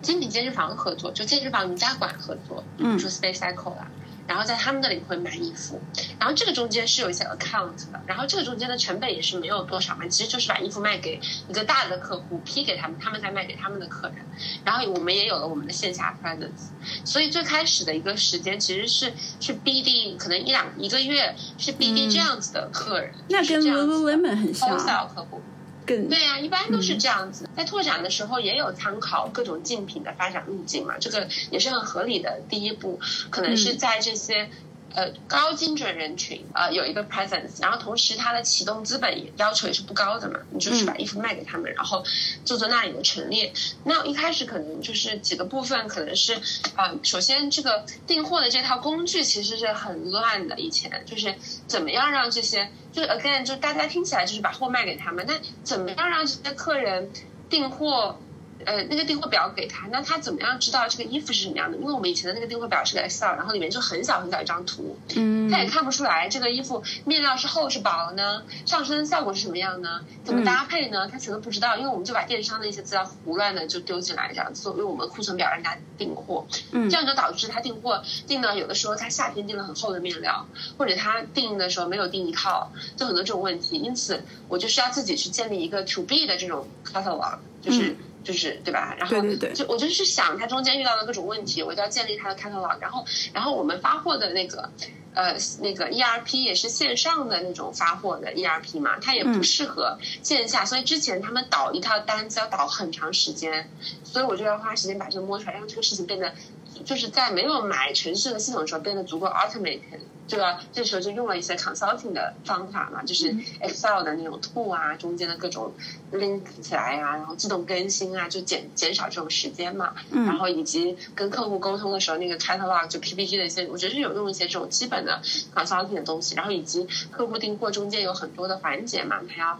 [0.00, 3.86] 精品健身房合作，就健身房瑜伽馆合作，比如说 Space Cycle 啦。
[4.30, 5.80] 然后在他们那里会买衣服，
[6.20, 14.24] 然后这个中间是有一些 account 的，然后这个中间的成本也是没有多少嘛，其实就是把衣服卖给一个大的客户批给他们，他们再卖给他们的客人，
[14.64, 16.70] 然后我们也有了我们的线下 presence，
[17.04, 24.78] 所以最开始的一个时间其实是是 BD，可能一两一个月是 BD 这样子的客人，那跟 Lululemon 很像。
[25.12, 25.42] 客户。
[25.86, 27.48] 对呀，一般都是这样子。
[27.56, 32.40] 在拓展的时候，也有参考各种竞品的发展路径嘛，这个也是很合理的。
[32.48, 34.50] 第一步，可能是在这些。
[34.94, 42.04] 呃，高精准人群呃，有一个 presence，然后同时它的启动资本也要求也是不高的嘛，你就是把衣服卖给他们，然后
[42.44, 43.52] 做做那里的陈列。
[43.84, 46.34] 那一开始可能就是几个部分，可能是
[46.74, 51.34] 啊，首先这个订货的这套工具其实是很乱的，以前就是
[51.66, 57.10] 怎么样让这些，就 again 就大家听起来就是把货卖给他们，那怎么样让这些客人
[57.48, 58.18] 订货？
[58.66, 61.78] 呃，那个订货表给他，那他怎么样知道这个衣服是什么样的？
[61.78, 70.00] 因为我们以前的那个订货表是个 Excel，然后里面就很小很小一张图，嗯，他也看不出来这个衣服面料是厚是薄呢，上身效果是什么样呢？
[70.24, 71.08] 怎么搭配呢？
[71.08, 80.46] 他全都不知道，因为我们就把电商的一些资料胡乱的就丢进来，这样作为我们库存表让他订货，嗯，这样就导致他订货订的有的时候他夏天订了很厚的面料，
[80.76, 83.78] 或者他订的时候没有订一套，就很多这种问题。
[83.78, 87.96] 因此，我就是要自己去建立一个 To B 的这种 catalog，就是。
[88.22, 88.94] 就是对吧？
[88.98, 89.16] 然后
[89.54, 92.78] 就我就是想他中间遇到的各种问题，我就要建立他的 catalog。
[92.80, 94.70] 然后，然后我们发货的那个
[95.14, 103.68] 呃那个 ERP 也是线上的那种发货的 ERP 嘛，它也不适合线下，所以之前他们导一套单子要导很长时间，
[104.04, 106.32] 所以我就要花时间把这个摸出来，让这个事情变得
[106.84, 110.00] 就是在没有买城市的系统的时候变得足够 automated。
[110.28, 115.74] 这个这时候就用了一些 consulting 的方法嘛，就是 Excel 的那种 tool 啊，中间的各种
[116.12, 119.92] link 起来呀，然后自动更新啊，就减减少这种时间嘛。
[120.12, 125.20] 然后以及跟客户沟通的时候，那个 catalog 就 PPT 的一些，我觉得是有用一些这种基本的
[125.54, 126.34] consulting 的东西。
[126.34, 129.58] 然后以及客户订货中间有很多的环节嘛，还要。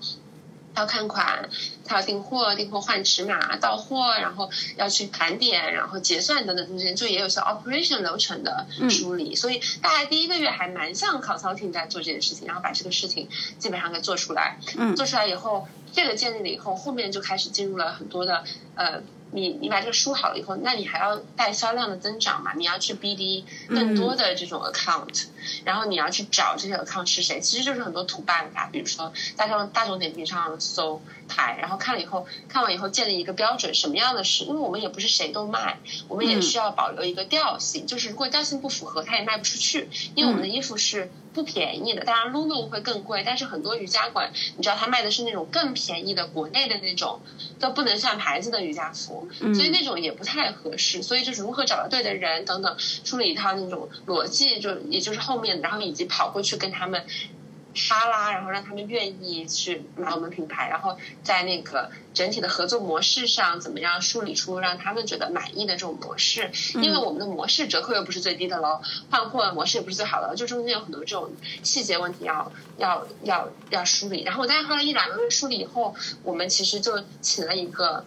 [0.76, 1.50] 要看款，
[1.84, 14.58] 他要订货，订货换尺码，到货，然后要去盘点，然后结算等等中间就也有些 operation 流程的梳理，所以大概第一个月还蛮像 consulting 在做这件事情，然后把这个事情基本上给做出来。
[14.78, 18.44] 嗯，做出来以后，这个建立了以后，后面就开始进入了很多的
[18.76, 19.02] 呃。
[19.32, 22.52] 你你把这个输好了以后，那你还要带销量的增长嘛？
[22.54, 25.26] 你要去 BD 更多的这种 account，
[25.64, 41.10] 然后你要去找这些 account 是谁，其实就是很多土办法，比如说大众大众点评上搜牌，然后看了以后，看完以后建立一个标准，什么样的是，因为我们也不是谁都卖，我们也需要保留一个调性，就是如果调性不符合，它也卖不出去，因为我们的衣服是。
[41.32, 47.20] 不便宜的，当然 Lulu 会更贵，但是很多瑜伽馆，你知道他卖的是那种更便宜的国内的那种，
[47.58, 51.02] 都不能算牌子的瑜伽服，所以那种也不太合适。
[51.02, 57.04] 所以就是如何找到对的人等等，出了一套那种逻辑，就也就是后面，然后以及跑过去跟他们。
[57.74, 66.50] 哈拉，然后让他们愿意去买我们品牌，然后在那个整体的合作模式上，怎么样梳理出让他们觉得满意的这种模式？
[66.74, 68.80] 因为我们的模式折扣又不是最低的喽，
[69.10, 71.30] 换货模式也不是最好的，就中间有很多这种
[71.62, 74.24] 细节问题要要要要梳理。
[74.24, 78.04] 然后我大概花了一两个月梳理以后，我们其实就请了一个，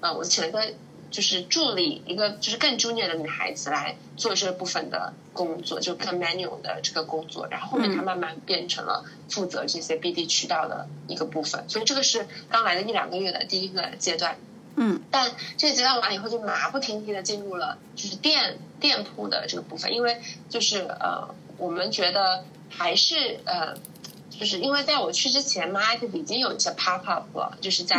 [0.00, 0.74] 呃，我请了个。
[1.14, 14.36] 就是助理一个就是更 junior 的女孩子来做这部分的工作，就更 manual 的这个工作，然后后面她慢慢变成了负责这些 BD 渠道的一个部分，所以这个是刚来的一两个月的第一个阶段。
[14.74, 23.76] 嗯，但这个阶段完了以后，就马不停蹄的进入了就是店店铺的这个部分，因为就是呃，我们觉得还是呃。
[24.38, 27.96] 就是因为在我去之前，Market 已经有一些 pop up 了，就是在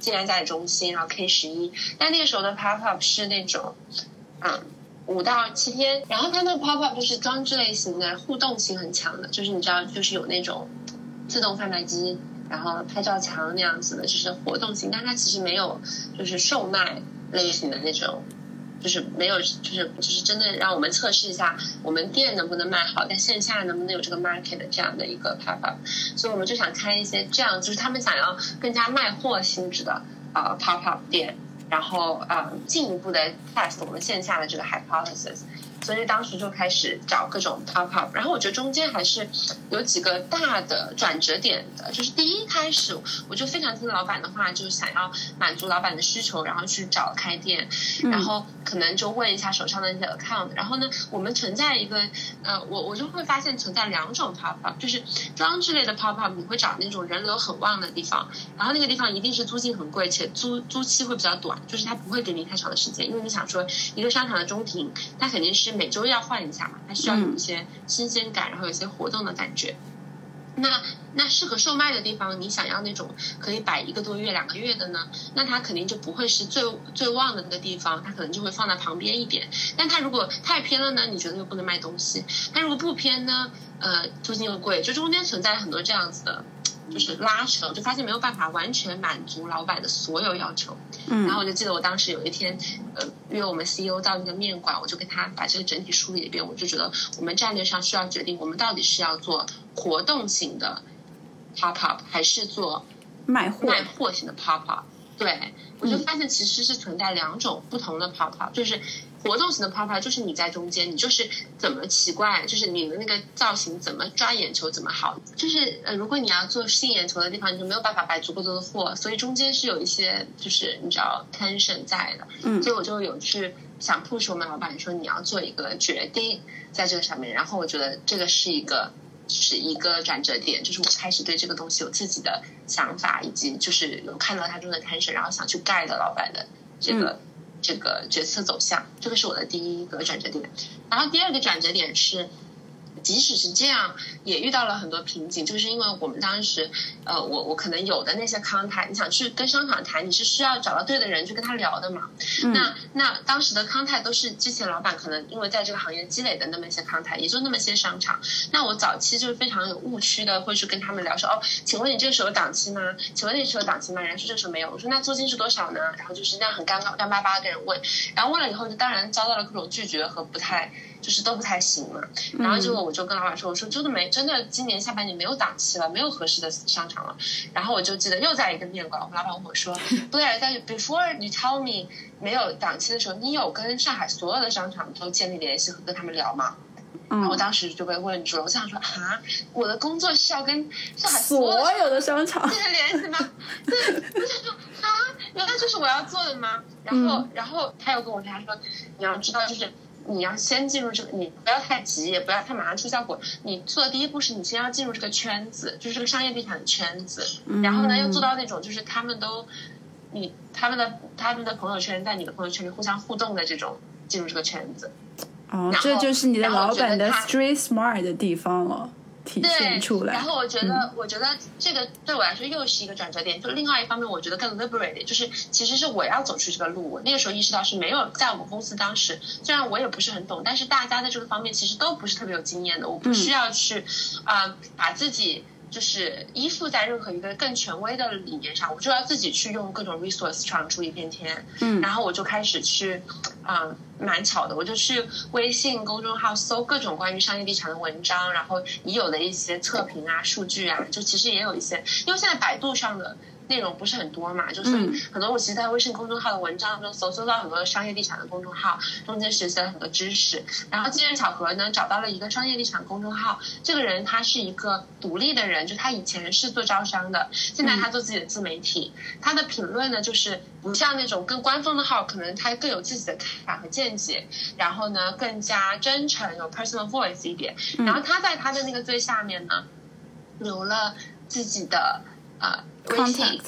[0.00, 1.72] 静安嘉里中心，然后 K 十一。
[1.98, 3.74] 但那个时候的 pop up 是那种，
[4.40, 4.62] 嗯，
[5.06, 6.02] 五到七天。
[6.08, 10.68] 然后它的 pop up 就是装置类型的，互动性很强的，就是你知道，就是有那种
[11.28, 12.18] 自动贩卖机，
[12.50, 14.90] 然后拍照墙那样子的，就是活动性。
[14.92, 15.80] 但它其实没有，
[16.18, 17.00] 就是售卖
[17.32, 18.22] 类型的那种。
[18.80, 31.36] 就是没有，就是就是真的让我们测试一下，我们店能不能卖好，在线下能不能有这个 market 这样的一个 pop up，所以我们就想开一些这样，就是他们想要更加卖货性质的啊 pop up 店，
[31.68, 33.20] 然后呃进一步的
[33.54, 35.40] test 我们线下的这个 hypothesis。
[35.82, 39.28] 所以当时就开始找各种 pop up，然后我觉得中间还是
[39.70, 42.98] 有几个大的转折点的，就是第一开始
[43.28, 47.68] 我就非常听老板的话，就想要满足老板的需求，然后去找开店，
[48.02, 52.00] 然后可能就问一下手上的一些 account，然后呢，我们存在一个
[52.42, 55.04] 呃，我我就会发现存在两种 pop up，就是
[55.36, 65.76] 装置类的 pop up，你会找那种人流很旺的地方，然后那个地方一定是租金很贵，且租租期会比较短，就是它不会给你太长的时间，因为你想说一个商场的中庭，它肯定是。
[65.76, 69.76] 每周要换一下嘛，它需要有一些新鲜感，然后有一些活动的感觉。
[70.56, 70.80] 那
[71.12, 75.06] 那适合售卖的地方，你想要那种可以摆一个多月、两个月的呢？
[75.34, 76.62] 那它肯定就不会是最
[76.94, 79.50] 最旺的那个地方，它可能就会放在旁边一点。
[79.76, 81.06] 但它如果太偏了呢？
[81.08, 82.24] 你觉得又不能卖东西。
[82.54, 83.50] 它如果不偏呢？
[83.78, 86.42] 呃，租金又贵，就中间存在很多这样子的。
[86.90, 90.76] 就是拉扯，就发现没有办法完全满足老板的所有要求。
[91.08, 92.56] 嗯，然后我就记得我当时有一天，
[92.94, 96.46] 呃，约我们 CEO 到那个面馆，我就跟他把这个整体梳理一遍。
[96.46, 100.82] 我就觉得我们战略上需要决定，我们到底是要做活动型的
[101.56, 102.84] pop up，还是做
[103.26, 104.84] 卖货卖货型的 pop up。
[105.18, 108.80] 对，我就发现其实是存在两种不同的 pop up，就是。
[109.24, 126.40] 活动型的 pop up 就是你在中间，你就是怎么奇怪，就是你的那个造型怎么抓眼球怎么好，就是呃，如果你要做吸引眼球的地方，你就没有办法摆足够多的货，所以中间是有一些就是你知道 tension 在的，嗯，所以我就有去想 push 我们老板说你要做一个决定
[126.70, 128.92] 在这个上面，然后我觉得这个是一个
[129.28, 136.46] 是一个转折点，就是我开始对这个东西有自己的想法，以及就是有看到它中的 tension，然后想去 guide 老板的
[136.80, 137.20] 这个。
[137.62, 140.48] 这个决策走向，这个是我的第一个转折点。
[140.90, 142.28] 然后第二个转折点是。
[143.02, 143.94] 即使是这样，
[144.24, 146.70] 也遇到了很多瓶颈，就是因为我们当时，
[147.04, 152.08] 呃，我我可能有的那些康泰，你想去跟商场谈，你是需要找到对的人去跟他聊的嘛？
[152.52, 158.20] 那那当时的康泰都是之前老板可能因为在这个行业积累的那么一些康泰，也就那么些商场。
[158.52, 162.80] 那我早期就是非常有误区的，会去跟他们聊说，哦，请问你这个时候档期吗？
[163.14, 164.00] 请问那时候档期吗？
[164.00, 164.70] 人家说这时候没有。
[164.70, 165.80] 我说那租金是多少呢？
[165.96, 167.80] 然后就是那样很尴尬，干巴巴跟人问，
[168.14, 170.72] 然后问了以后，就当然遭到了各种拒绝和不太。
[170.98, 172.00] 就是都不太行嘛，
[172.36, 177.16] 然后结果我就跟老板说，我说真的没，真的今年下半年没有档期了，没有合适的商场了。
[177.52, 179.76] 然后我就记得又在一个面馆，我老板问我说，
[180.12, 181.88] 对，在 before you tell me
[182.20, 186.56] 没有档期的时候，你有跟上海所有的商场都建立联系和跟他们聊吗？
[187.08, 189.20] 然后我当时就被问住了，我想说啊，
[189.52, 193.18] 我的工作是要跟上海所有的商场建立联系吗？
[193.66, 193.76] 对，
[194.14, 194.88] 我想说啊，
[195.34, 196.62] 原来这是我要做的吗？
[196.84, 198.56] 然后，然后他又跟我说，他说
[198.98, 199.72] 你要知道就是。
[200.08, 203.18] 你要先进入这个，你不要太急，也不要太马上出效果。
[203.42, 207.40] 你做的第一步是你先要进入这个圈子，就是这个商业地产的圈子。
[207.62, 209.46] 然后呢，又做到那种就是他们都，
[210.12, 213.78] 你他们的他们的朋友圈在你的朋友圈里互相互动的这种
[214.08, 214.90] 进入这个圈子。
[215.50, 218.90] 哦，这就是你的老板的 street smart 的地方了。
[219.26, 220.14] 体现出来。
[220.14, 223.42] 然后我觉得，我觉得这个对我来说又是一个转折点。
[223.42, 226.90] 就另外一方面，我觉得更 liberated，就是其实是我要走出这个路。
[226.92, 232.88] 我那个时候意识到是没有在我们公司当时，虽然我也不是很懂，但是大家在这个方面其实都不是特别有经验的。
[232.88, 233.84] 我不需要去
[234.24, 235.44] 啊，把自己。
[235.70, 241.46] 就是依附在任何一个更权威的理念上，我就要自己去用各种 resource 闯出一片天。
[241.60, 243.02] 嗯，然后我就开始去，
[243.42, 253.16] 啊，蛮巧的，我就去微信公众号搜各种关于商业地产的文章，然后已有的一些测评啊、数据啊，就其实也有一些，因为现在百度上的。
[253.48, 254.70] 内容不是很多嘛，就是
[255.12, 255.30] 很多。
[255.30, 260.44] 我其实，在微信公众号的文章中搜搜到很多商业地产的公众号，中间学习了很多知识。
[260.70, 263.38] 然后机缘巧合呢，找到了一个商业地产公众号。
[263.62, 268.92] 这个人他是一个独立的人，就他以前是做招商的，现在他做自己的自媒体。
[269.20, 274.26] 他的评论呢，就是不像那种更官方的号，可能他更有自己的看法和见解，
[274.56, 277.54] 然后呢更加真诚，有 personal voice 一点。
[277.78, 279.64] 然后他在他的那个最下面呢，
[280.40, 280.94] 留了
[281.28, 282.00] 自己的。
[282.38, 283.40] 呃，微信，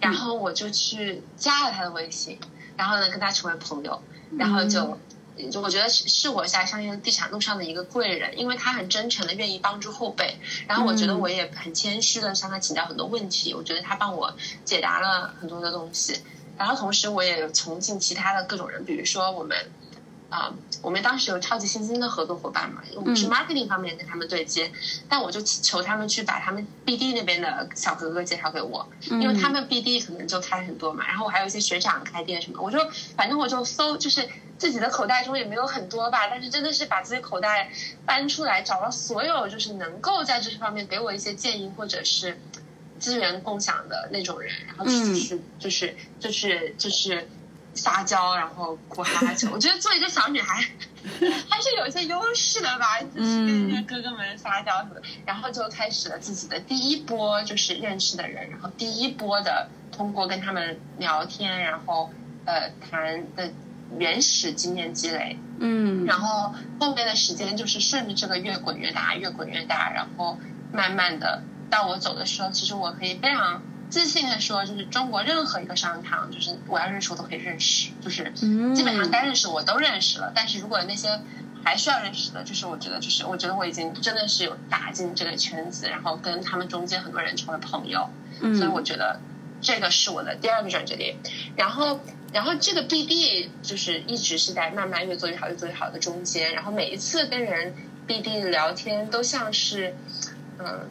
[0.00, 2.38] 然后我就去加了他的微信，
[2.76, 4.02] 然后呢跟他成为朋友，
[4.38, 4.98] 然后就
[5.50, 14.34] 就我觉得是是我在商业地产路上的一个贵人，因为他很真诚的愿意帮助后辈，然后我觉得我也很谦虚的向他请教很多问题，我觉得他帮我
[14.64, 16.20] 解答了很多的东西，
[16.56, 19.56] 然后同时我也有崇敬其他的各种人，比如说我们。
[20.28, 20.52] 啊，
[20.82, 24.72] 我们当时有超级新兴的合作伙伴嘛，我们是 marketing 方面跟他们对接，
[25.08, 32.78] 但我就求他们去把他们 BD 那边的小哥哥介绍给我，因为他们 BD 可能就开很多嘛，然后我还有一些学长开店什么，我就
[33.16, 37.70] 反正我就搜，就是自己的口袋中也没有很多吧，但是真的是把自己口袋
[38.04, 42.36] 搬出来，找到所有就是能够在这方面给我一些建议或者是
[42.98, 47.28] 资源共享的那种人，然后就是就是就是就是。
[47.76, 49.50] 撒娇，然后哭哈哈球。
[49.54, 50.64] 我觉得做一个小女孩
[51.48, 55.02] 还是有一些优势的吧，就是跟那哥哥们撒娇什么的。
[55.24, 62.10] 然后就开始了自己的第一波，就是认识的人，然后第一波的通过跟他们聊天，然后
[62.44, 63.52] 呃谈的
[63.98, 65.38] 原始经验积累。
[65.58, 70.38] 嗯，然后后面的时间就是顺着这个越滚越大，越滚越大，然后
[70.72, 73.62] 慢慢的到我走的时候，其实我可以非常。
[73.88, 78.32] 自信的说，就是中国任何一个商场，就是我要认识我都可以认识，就是
[78.74, 80.32] 基本上该认识我都认识了。
[80.34, 81.20] 但是如果那些
[81.64, 88.08] 还需要认识的，就是我觉得，就是我觉得我已经真的是有打进这个圈子，然后跟他们中间很多人成为朋友。
[88.40, 89.20] 所以我觉得
[89.62, 91.16] 这个是我的第二个转折点。
[91.56, 92.00] 然后，
[92.32, 96.54] 然后这个 BD 就是一直是在慢慢越做越好、越做越好的中间。
[96.54, 97.74] 然后每一次跟人
[98.06, 99.94] BD 聊天，都像是
[100.58, 100.88] 嗯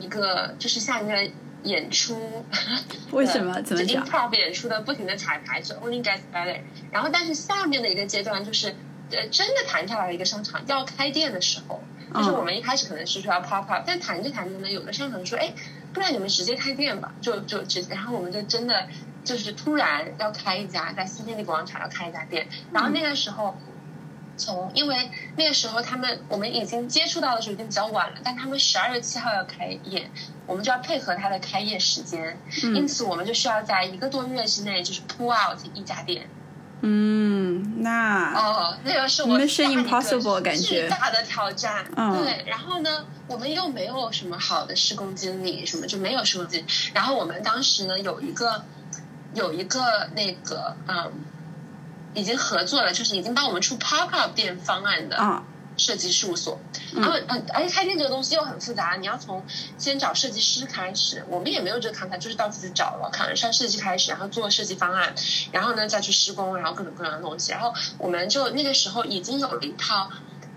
[0.00, 1.30] 一个，就是像一个。
[1.64, 2.44] 演出
[3.12, 6.60] 为什么怎么讲？improv 演出的不停的彩排是 only gets better。
[6.90, 8.74] 然后，但是下面的一个阶段就是，
[9.10, 11.82] 呃，真的谈下来了一个商场要开店的时候，
[12.14, 15.52] 就是我们一开始可能是说要 pop up，但谈着谈着呢，有的商场说，哎，
[15.92, 18.88] 不然你们直接开店吧，就就直，然后我们就真的
[19.24, 23.56] 就是突然要开一家在新天地广场要开一家店，然后那个时候。
[24.36, 30.10] 从因为那个时候他们我们已经接触到的时候已经比较晚了，但他们十二月七号要开业，
[30.46, 32.36] 我们就要配合他的开业时间，
[32.74, 36.28] 因此我们就需要在一个多月之内就是 pull out 一家店。
[36.80, 41.84] 嗯，那哦，那个是我们是 impossible 感觉巨大的挑战。
[41.94, 46.66] 对，然后呢，我们又没有什么好的施工经理，什么就没有施工经理。
[46.94, 48.64] 然后我们当时呢有一个
[49.34, 51.12] 有一个那个嗯。
[52.14, 55.42] 已经合作了，就是已经帮我们出 pop up 店方案的
[55.76, 56.58] 设计事务所。
[56.94, 59.44] 然后，嗯，而且开店这个东西又很复杂，你要从
[59.78, 65.14] 先找设计师开始，我们也没有这个门槛，就是到处去找了，看上设计开始，然后做设计方案，
[65.52, 67.52] 然后呢再去施工，然后各种各样的东西。
[67.52, 70.10] 然后我们就那个时候已经有了一套。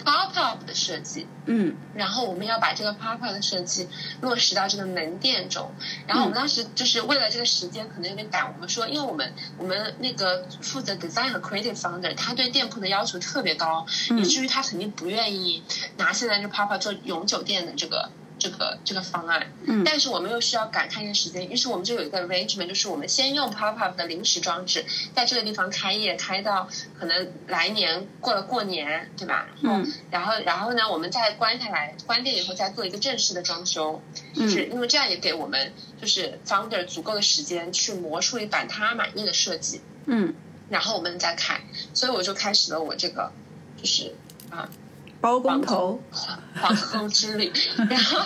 [0.05, 3.89] Pop up 的设计，嗯，然后我们要把这个 pop up 的设计
[4.21, 5.71] 落实到这个门店中，
[6.07, 15.63] 然后我们当时就是为了这个时间可能有点赶，我们说，因为我们我们那个负责 design 和 creative founder，他对店铺的要求特别高，以至于他肯定不愿意
[15.97, 18.11] 拿现在这 pop up 做永久店的这个。
[18.45, 24.85] 这个这个方案，嗯，但是我们又需要赶开业时间，于是我们就有一个 arrangement，就是我们先用 pop up 的临时装置，
[25.15, 26.69] 在这个地方开业，开到
[26.99, 29.47] 可能来年过了过年，对吧？
[29.63, 33.99] 嗯，然后然后呢，我们再关下来，关店以后再做一个正式的装修，
[34.35, 40.35] 就是因为这样也给我们就是 founder 足够的时间去磨出一版他满意的设计，嗯，
[40.69, 41.59] 然后我们再开，
[41.95, 43.31] 所以我就开始了我这个
[43.81, 44.13] 就是
[44.51, 44.69] 啊。
[45.25, 45.99] 包工头，
[46.61, 47.51] 皇后之旅，
[47.89, 48.21] 然后，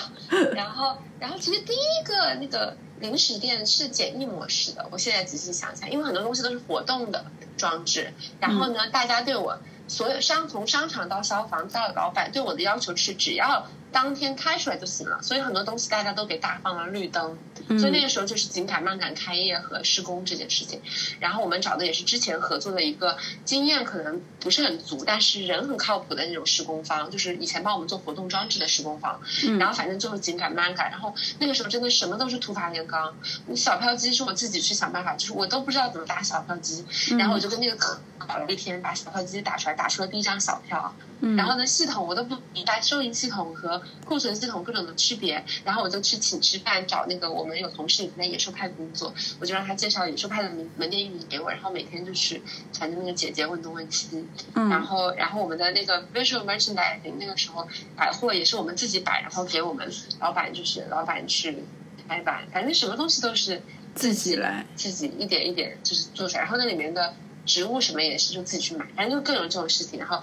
[0.54, 4.86] 然后，然后，其实第一个那个零食店是简易模式的。
[4.92, 7.24] 我现在仔细想想，因为很多东西都是活动的
[7.56, 13.66] 装置，然后呢，大家对我所有商从商场到消防到老板对我的要求是，只要。
[13.92, 17.38] 当天开出来就行了，所以很多东西大家都给大放了绿灯，
[17.80, 20.82] 所以那个时候就是紧赶慢赶开业和施工这件事情。
[21.20, 29.20] 然后我们找的也是之前合作的一个经验可能不是很足，但是人很靠谱的那种施工方，就是以前帮我们做活动装置的施工方。
[29.58, 33.16] 然后反正就是紧赶慢赶，然后那个时候真的什么都是突发炼钢。
[33.56, 36.86] 小票机是我自己去想办法，就是我都不知道怎么打小票机，
[37.18, 40.94] 然后我就跟那个可搞了一天，把小票机打出来，打出了第一张小票。
[41.36, 45.44] 然后呢，系统我都不明白收银系统和库存系统各种的区别。
[45.64, 51.50] 然后我就去请吃饭，找那个我们有同事在野兽派工作，我就让他介绍野兽派的门门店运营给我。
[51.50, 54.26] 然后每天就去缠着那个姐姐问东问西。
[54.56, 61.64] 嗯然后，然后我们的那个 visual merchandising 那个时候百货也是我们自己摆，然后给我们老板就是老板去
[62.08, 63.62] 开板，反正什么东西都是
[63.96, 66.44] 自己来，自己一点一点就是做出来。
[66.44, 67.14] 然后那里面的。
[67.46, 69.98] 植物什么也是就自己去买，反正就各种这种事情。
[69.98, 70.22] 然后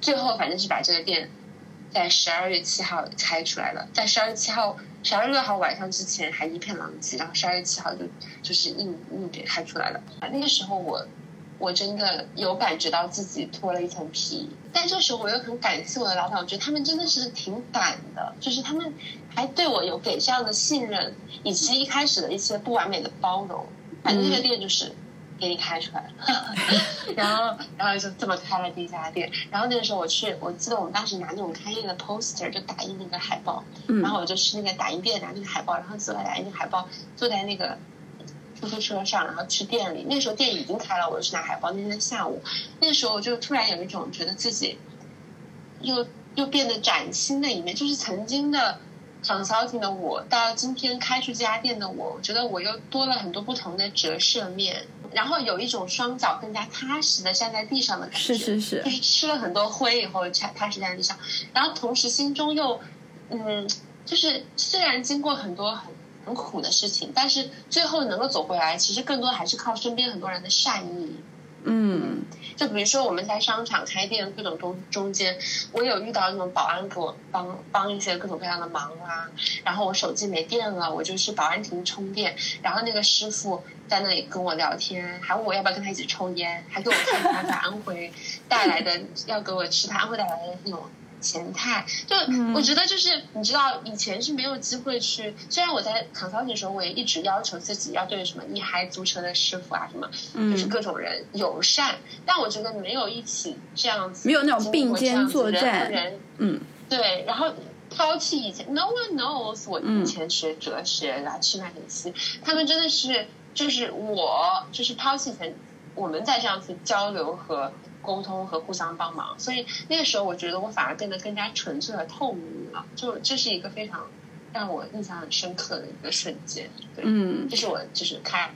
[0.00, 1.30] 最后反正是把这个店
[1.94, 8.04] 在十二月七号开出来了，在十二月七号、十二月六号晚上之前还一片狼藉，然后十二月七号就
[8.42, 10.02] 就是硬硬给开出来了。
[10.32, 11.06] 那个时候我
[11.60, 18.92] 我真的有感觉到自己脱了一层皮，但这时候我又很感谢我的老板，我觉得他们真的是挺敢的，就是他们
[19.32, 21.14] 还对我有给这样的信任，
[21.44, 23.64] 以及一开始的一些不完美的包容。
[24.02, 24.92] 反正这个店就是。
[25.38, 26.10] 给你开出来，
[27.16, 29.30] 然后，然后就这么开了第一家店。
[29.50, 37.76] 然后那个时候我去，我记得我们当时拿那种开业的 poster 就打印那个海报，然后我就去那个打印店拿那个海报，然后坐在打印海报，坐在那个
[38.58, 40.06] 出租车上，然后去店里。
[40.08, 41.72] 那时候店已经开了，我就去拿海报。
[41.72, 42.40] 那天下午，
[42.80, 44.78] 那个时候我就突然有一种觉得自己
[45.80, 46.06] 又
[46.36, 48.78] 又变得崭新的一面，就是曾经的。
[49.24, 61.18] Consulting 的我到今天开出这家店的我，我觉得我又多了很多不同的折射面，然后有一种双脚更加踏实的站在地上的感觉，是是是，就是吃了很多灰以后踏踏实站在地上，
[61.52, 62.78] 然后同时心中又，
[63.30, 63.68] 嗯，
[64.04, 65.92] 就是虽然经过很多很
[66.26, 71.16] 很苦的事情，但是最后能够走回来，其实更多还是靠身边很多人的善意。
[71.66, 72.22] 嗯，
[72.56, 75.38] 就比如说我们在商场开店各种中中间，
[75.72, 79.30] 我有遇到那种保安给我帮帮一些各种各样的忙啊，
[79.64, 88.12] 然后我手机没电了，我就去保安亭充电，然后那个师傅在那里跟我聊天，还问我要不要跟他一起抽烟，还给我看他在安徽
[88.48, 90.82] 带来的，要给我吃他安徽带来的那种。
[91.24, 92.14] 前态，就
[92.54, 95.34] 我觉得就是你知道，以前是没有机会去。
[95.48, 100.10] 虽然我在扛操的时候，我也一直要求自己要对什么一嗨租车的师傅啊，什么
[100.52, 101.96] 就是各种人友善，
[102.26, 105.90] 但我觉得没有一起这样子，没有那种并肩作战。
[105.90, 106.60] 人，嗯，
[106.90, 107.24] 对。
[107.26, 107.50] 然后
[107.88, 112.12] 抛弃以前，No one knows 我以前学哲学来去麦肯锡，
[112.44, 115.54] 他们真的是就是我就是抛弃以前
[115.94, 117.72] 我们在这样子交流和。
[118.04, 122.84] 沟通和互相帮忙，所以那个时候我觉得我反而变得更加纯粹和透明了。
[122.94, 124.06] 就这是一个非常
[124.52, 126.70] 让我印象很深刻的一个瞬间。
[126.94, 128.52] 对，嗯，这是我就是开，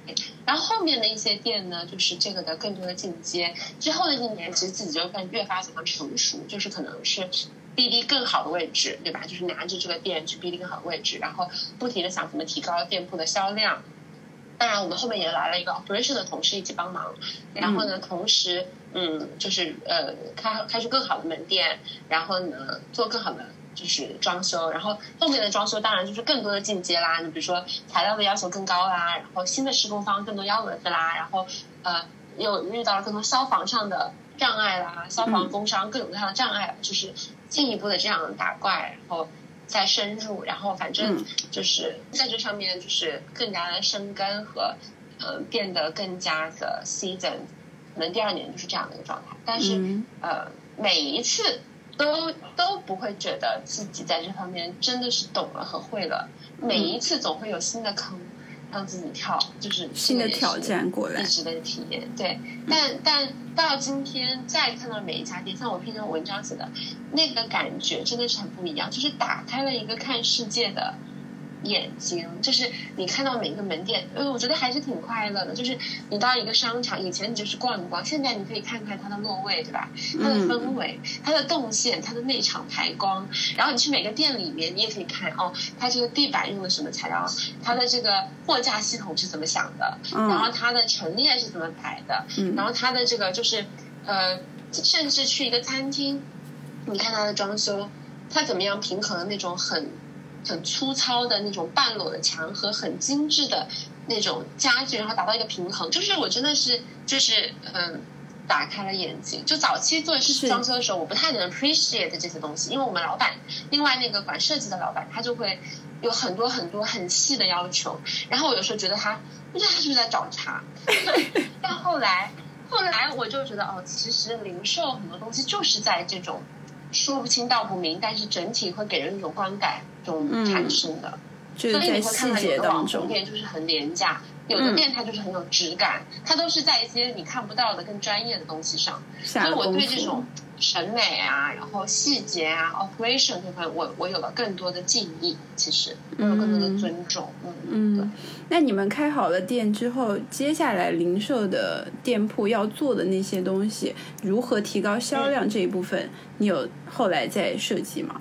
[0.46, 3.54] 然后后面的一些店呢，就是这个的更多的进阶。
[3.80, 7.28] 之后的一年，其实自己就更越发怎么成熟，就是可能是
[7.74, 9.24] BD 更好的位置，对吧？
[9.26, 13.82] 就是拿着这个店去 BD 更好的位置，然后不停的想怎么提高店铺的销量。
[14.58, 17.14] 当然，我们后面也来了一个 operation 的同事一起帮忙，
[17.54, 21.78] 然后呢，同时，嗯，就是呃，开开出更好的门店，
[22.08, 23.46] 然后呢，做更好的
[23.76, 31.46] 就是装修，然后后面的装修当然就是更多的进阶啦，你比如说材料的要求更高啦，然后新的施工方更多要轮子啦，然后
[31.84, 32.04] 呃，
[32.36, 37.14] 又遇到了更多消防上的障碍啦，消防工商各种各样的障碍，就是
[37.48, 39.28] 进一步的这样打怪，然后。
[39.68, 44.74] 再深入，然后反正就是在这上面就是更加的生根和，
[45.20, 47.34] 呃，变得更加的 season，
[47.94, 49.36] 可能第二年就是这样的一个状态。
[49.44, 51.60] 但是呃，每一次
[51.96, 56.28] 都都不会觉得自己在这方面真的是懂了和会了，
[56.60, 58.18] 每一次总会有新的坑。
[58.70, 62.08] 让自己跳，就是新的挑战过来，一直的体验。
[62.16, 62.38] 对，
[62.68, 66.68] 但但到今天再看到每一家店，像我平常文章写的，
[67.12, 70.94] 那个感觉真的是很不一样，就是打开了一个看世界的。
[71.62, 75.52] 眼睛就是你看到每一个门店，呃，我觉得还是挺快乐的。
[75.54, 75.76] 就是
[76.08, 79.90] 你到一个商场，以前你就是逛一逛，现在你可以看看它的落位，对吧？
[80.20, 87.26] 它的氛围、它的动线、它的内场排光，然后你去每个店里面，你也可以看哦，它这个地板用的什么材料，
[87.62, 93.66] 它的这个货架系统是怎么想的，然后它的陈列是怎么摆的，然后它的这个就是
[94.06, 94.38] 呃，
[94.72, 96.22] 甚至去一个餐厅，
[96.86, 97.88] 你看它的装修，
[98.30, 99.90] 它怎么样平衡那种很。
[100.48, 103.68] 很粗糙的那种半裸的墙和很精致的
[104.06, 108.00] 那种家具，然后达到一个平衡，就是我真的是就是嗯，
[108.46, 109.44] 打开了眼睛。
[109.44, 113.34] 就早期做装修的时候，我不太能 appreciate 这些东西，因为我们老板，
[113.70, 115.60] 另外那个管设计的老板，他就会
[116.00, 119.20] 有很多很多很细的要求，然后我有时候觉得他，
[119.52, 120.64] 不知道他是不是在找茬。
[121.60, 122.32] 但后来
[122.70, 126.42] 后来我就觉得哦，其实零售很多东西就是在这种
[126.90, 129.82] 说不清道不明，但是整体会给人一种观感。
[130.08, 131.18] 中产生的，
[131.56, 139.02] 所以你会看到有的网红店就是很廉价，有的店它就是很有质感，它都是在一些你看不到的更专业的东西上。
[139.22, 140.24] 所以我对这种
[140.58, 147.28] 审美啊，然后细节啊，operation 这块，我我有了更多的敬意，其实有更多的尊重。
[147.70, 148.08] 嗯，对。
[148.50, 158.20] 那你们开好了店之后，接下来零售的店铺要做的那些东西，如何提高销量这一部分，你有后来在设计吗？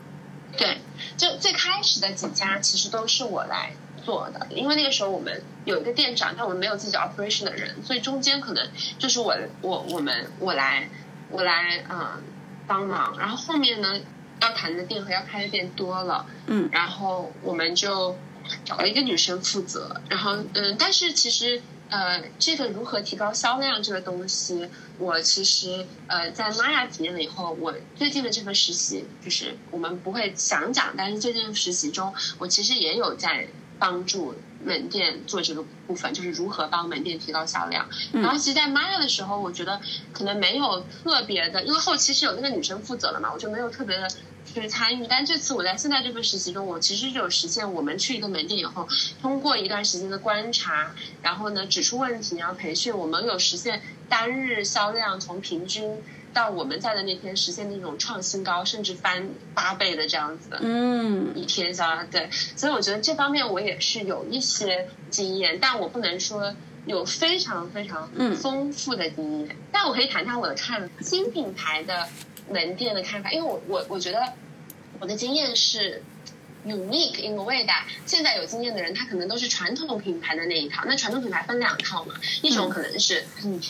[0.57, 0.79] 对，
[1.15, 10.89] 就最开始的几家其实都是我来做的，因为那个时候我们有一个店长，但我们没有自己 operation 的人，所以中间可能就是我我我们我来
[11.29, 12.23] 我来嗯
[12.65, 13.99] 帮忙，然后后面呢
[14.41, 18.17] 要谈的店和要开的店多了，嗯，然后我们就
[18.65, 21.61] 找了一个女生负责，然后嗯，但是其实。
[21.89, 33.47] 呃，这个如何提高销量这个东西，我其实呃在玛雅体验了以后，我最近的这份实习就是我们不会详讲，但是最近实习中，我其实也有在
[33.79, 37.87] 帮助门店做这个部分，就是如何帮门店提高销量。
[38.11, 39.79] 然后其实，在玛雅的时候，我觉得
[40.11, 44.07] 可能没有特别的，因为后期是有那个女生负责了嘛，我就没有特别的
[44.53, 45.07] 去参与。
[45.07, 48.87] 但这次我在现在这份实习中，我其实有实现，我们去一个门店以后，
[49.21, 50.91] 通过一段时间的观察，
[51.21, 56.01] 然后呢指出问题，然后培训，我们有实现单日销量从平均
[56.33, 60.59] 到我们在的那天实现那种创新高，甚至翻八倍的这样子的。
[60.61, 72.07] 嗯一天销量对，所以我觉得这方面我也是有一些经验，但我不能说有非常非常嗯丰富的经验，但我可以谈谈我的看新品牌的
[72.49, 74.33] 门店的看法，因为我我我觉得
[74.99, 76.01] 我的经验是
[76.65, 83.61] unique in a way that 现在有经验的人，他可能都是传统品牌的那一套，那传统品牌分两套嘛，一种可能是嗯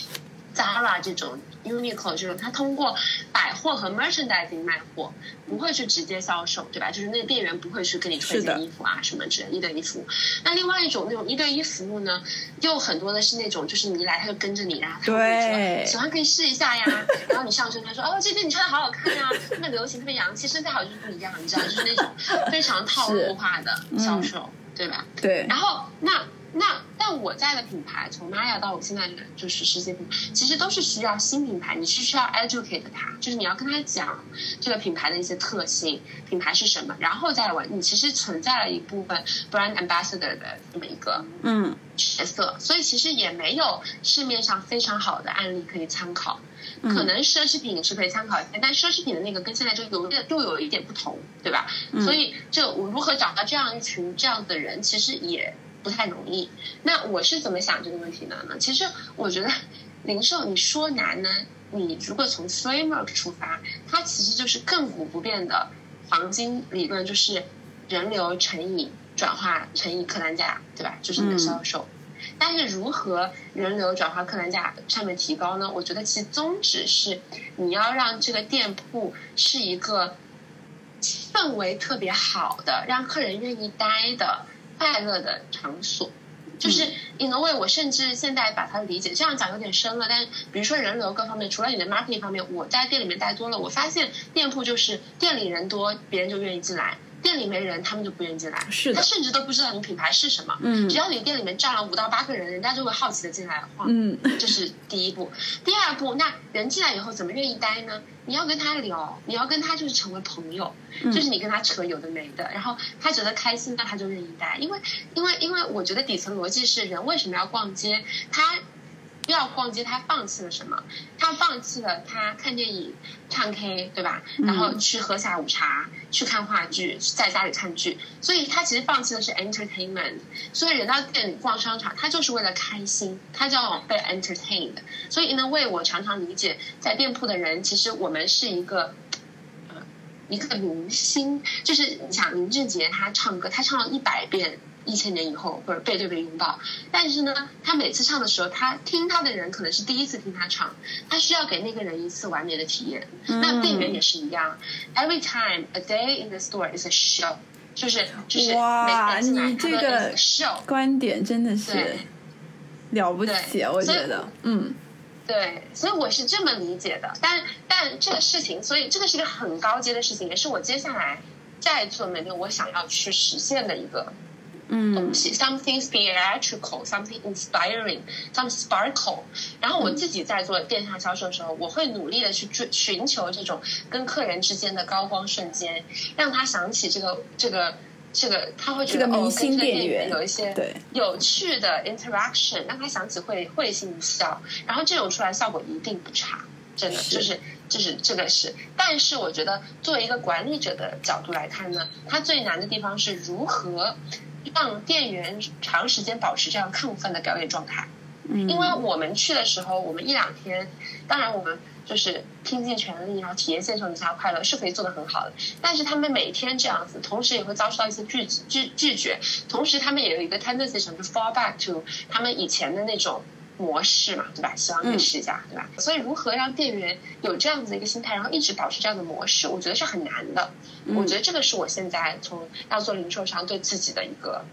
[0.58, 2.96] Zara 这种 Uniqlo 这种，它通过
[3.32, 5.12] 百货和 merchandising 卖货，
[5.48, 6.90] 不会去直接销售，对吧？
[6.90, 10.06] 就是那个店员不会去跟你推荐衣服啊什么之类一对一服务。
[10.44, 12.20] 那另外一种那种一对一服务呢，
[12.60, 16.84] 又很多的是那种就是你一来他就跟着你，然后他会对说喜欢可以试一下呀，
[17.28, 22.10] 然后你上身他说哦这件你穿的好好看呀，特别流行特别洋气，身材好就是不一样，你知道就是那种
[22.50, 25.04] 非常套路化的销售，对吧？
[25.20, 26.24] 对然后那
[26.58, 34.24] 那但我在的品牌，从玛雅到我现在的就是世界品牌，其实都是需要新品牌，你是需要 educate 它，就是你要跟他讲
[34.60, 37.68] 这个品牌的一些特性，品牌是什么，然后再玩。
[37.70, 46.40] 你其实存在了一部分 brand ambassador 的这么一个嗯角色，所以其实也没有市面上非常好的案例可以参考。
[46.82, 51.66] 嗯可能奢侈品是可以参考一下，但奢侈品的那个跟现在就有点又有一点不同，对吧？
[51.92, 55.54] 嗯所以这我如何找到这样一群这样的人，其实也
[55.88, 56.50] 不太容易。
[56.82, 58.58] 那我是怎么想这个问题的呢？
[58.58, 58.84] 其实
[59.16, 59.50] 我觉得
[60.04, 61.30] 零售你说难呢，
[61.70, 63.58] 你如果从 framework 出发，
[63.90, 65.70] 它其实就是亘古不变的
[66.10, 67.42] 黄金理论，就是
[67.88, 70.98] 人流乘以转化乘以客单价，对吧？
[71.00, 71.88] 就是你的销售。
[72.38, 75.70] 但是如何人流转化客单价上面提高呢？
[75.72, 77.22] 我觉得其宗旨是
[77.56, 80.16] 你要让这个店铺是一个
[81.00, 84.44] 氛围特别好的，让客人愿意待的
[84.78, 86.10] 快乐的场所。
[86.58, 98.66] 就是嗯 in a way，我甚至现在把它理解这样讲有点深了，但是比如说人流各方面，除了你的 marketing 方面，我在店里面待多了，我发现店铺就是店里人多，别人就愿意进来；店里没人，他们就不愿意进来。
[98.70, 100.56] 是的他甚至都不知道你品牌是什么。
[100.62, 103.86] 嗯只要你店里面站了五到八个人，人家就会好奇的进来晃。
[103.90, 105.30] 嗯这是第一步。
[105.64, 108.02] 第二步，那人进来以后怎么愿意待呢？
[108.26, 114.56] 你要跟他聊，你要跟他就是成为朋友，嗯就是你跟他扯有的没的，然后他觉得开心，那他就愿意待。
[114.60, 114.78] 因为
[115.14, 118.04] 因为因为我觉得底层逻辑是人为什么要逛街？
[118.30, 118.58] 他
[119.32, 120.82] 要逛街，他放弃了什么？
[121.18, 122.94] 他放弃了他看电影、
[123.28, 124.22] 唱 K，对吧？
[124.38, 130.18] 然后去喝下午茶，去看话剧，在家里看剧，所以他其实放弃的是 entertainment。
[130.52, 134.76] 所以人到店里逛商场，他就是为了开心，他就要被 entertained。
[135.10, 138.94] 所以 in a way，我常常理解，在店铺的人，其实我们是一个。
[139.68, 139.76] 呃
[140.30, 144.52] 一个明星，就是你想林俊杰他唱歌，他唱了一百遍
[144.88, 146.46] 《一千年以后》或者《背对背拥抱》，
[146.90, 150.74] 但是呢，他每次唱的时候，他听他的人可能是第一次听他唱，
[151.08, 153.06] 他需要给那个人一次完美的体验。
[153.26, 154.58] 那店员也是一样
[154.94, 157.36] ，every time a day in the store is a show，
[157.74, 160.64] 就是就是哇，你这个 show。
[160.66, 161.98] 观点真的是
[162.90, 164.74] 了不起，对我觉得，嗯
[165.26, 167.12] 对，所以我是这么理解的。
[167.20, 171.20] 但但这个事情，所以这个是一个很高阶的事情，也是我接下来
[171.60, 174.14] 在做门店我想要去实现的一个嗯
[174.68, 179.20] 东西、s o m e t h i n g theatrical，something inspiring，some sparkle。
[179.60, 185.84] 然后我自己在做电商销售的时候，我会努力的去追寻求这种跟客人之间的高光瞬间，
[186.16, 187.76] 让他想起这个这个
[188.12, 196.44] 这个，他会觉得哦，跟这个店店员员有一些对有趣的 interaction，让他想起会会心一笑，然后这种出来效果一定不差，
[196.76, 198.54] 真的是就是就是这个是。
[198.76, 203.94] 但是我觉得作为一个管理者的角度来看呢，他最难的地方是如何
[204.54, 207.88] 让店员长时间保持这样亢奋的表演状态。
[208.30, 210.70] 嗯，因为我们去的时候，我们一两天，
[211.06, 215.32] 当然我们就是拼尽全力，然后体验线上的下快乐是可以做得很好的。
[215.62, 219.18] 但是他们每天这样子，同时也会遭受到一些拒拒拒绝，
[219.48, 223.22] 同时他们也有一个 tendency 想去 fall back to 他们以前的那种
[223.58, 224.54] 模式嘛，对吧？
[224.56, 225.68] 希望可以试一下，对吧？
[225.78, 230.50] 所以如何让店员有这样子的一个心态，然后一直保持这样的模式，我觉得是很难的。
[230.96, 234.44] 我觉得这个是我现在从要做零售商对自己的一个。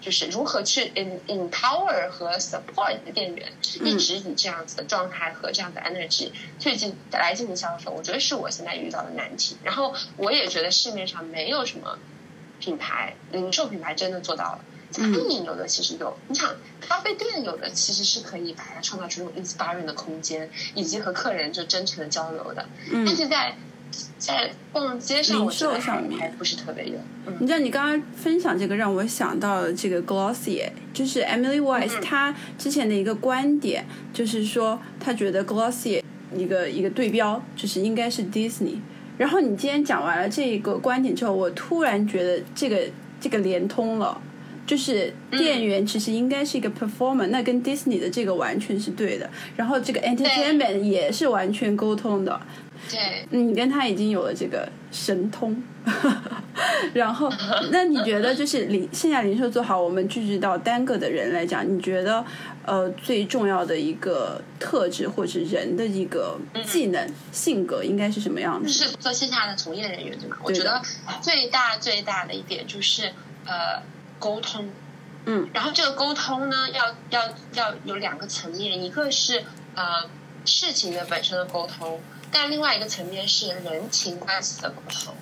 [0.00, 3.50] 就是如何去 in empower 和 support 店员，
[3.80, 9.56] 一直以这样子的状态和这样的 energy 去进来进行销售，我觉得是我现在遇到的难题。
[9.64, 11.98] 然后我也觉得市面上没有什么
[12.60, 14.60] 品牌零售品牌真的做到了。
[15.02, 22.64] 餐饮有的其实有，你想咖啡店有的其实是可以把它创造出这种 inspiring 的空间，以及和客人就真诚的交流的。
[22.92, 23.56] 但是在
[24.18, 26.94] 在逛街上，零我觉得售上面还还不是特别有。
[27.26, 36.02] 嗯你知道，你刚刚分享这个让我想到了这个 Glossier，就是 Emily Weiss 嗯她之前的一个观点，就是说她觉得 Glossier
[36.36, 38.76] 一个一个对标就是应该是 Disney。
[39.18, 42.78] 然后你今天讲完了这个观点之后，我突然觉得这个
[43.20, 44.20] 这个连通了。
[44.66, 49.28] 就是店员其实应该是一个 performer，、那跟 Disney 的这个完全是对的。
[49.56, 52.40] 然后这个 entertainment 也是完全沟通的。
[52.90, 55.56] 对，你跟他已经有了这个神通，
[56.92, 57.32] 然后，
[57.72, 62.22] 那你觉得就是零线下零售做好，我们聚集到单个的人来讲，你觉得
[62.66, 68.68] 呃最重要的一个特质或者是人的一个技能、性格应该是什么样的？
[68.68, 70.36] 是做线下的从业人员对吗？
[70.42, 70.82] 我觉得
[71.22, 73.06] 最大最大的一点就是
[73.46, 73.80] 呃
[74.24, 74.70] 沟通。
[75.26, 79.44] 嗯，然后这个沟通呢，要要要有两个层面，一个是
[79.74, 80.08] 呃
[80.46, 82.00] 事情的本身的沟通，
[82.30, 85.14] 但另外一个层面是人情关系的沟通。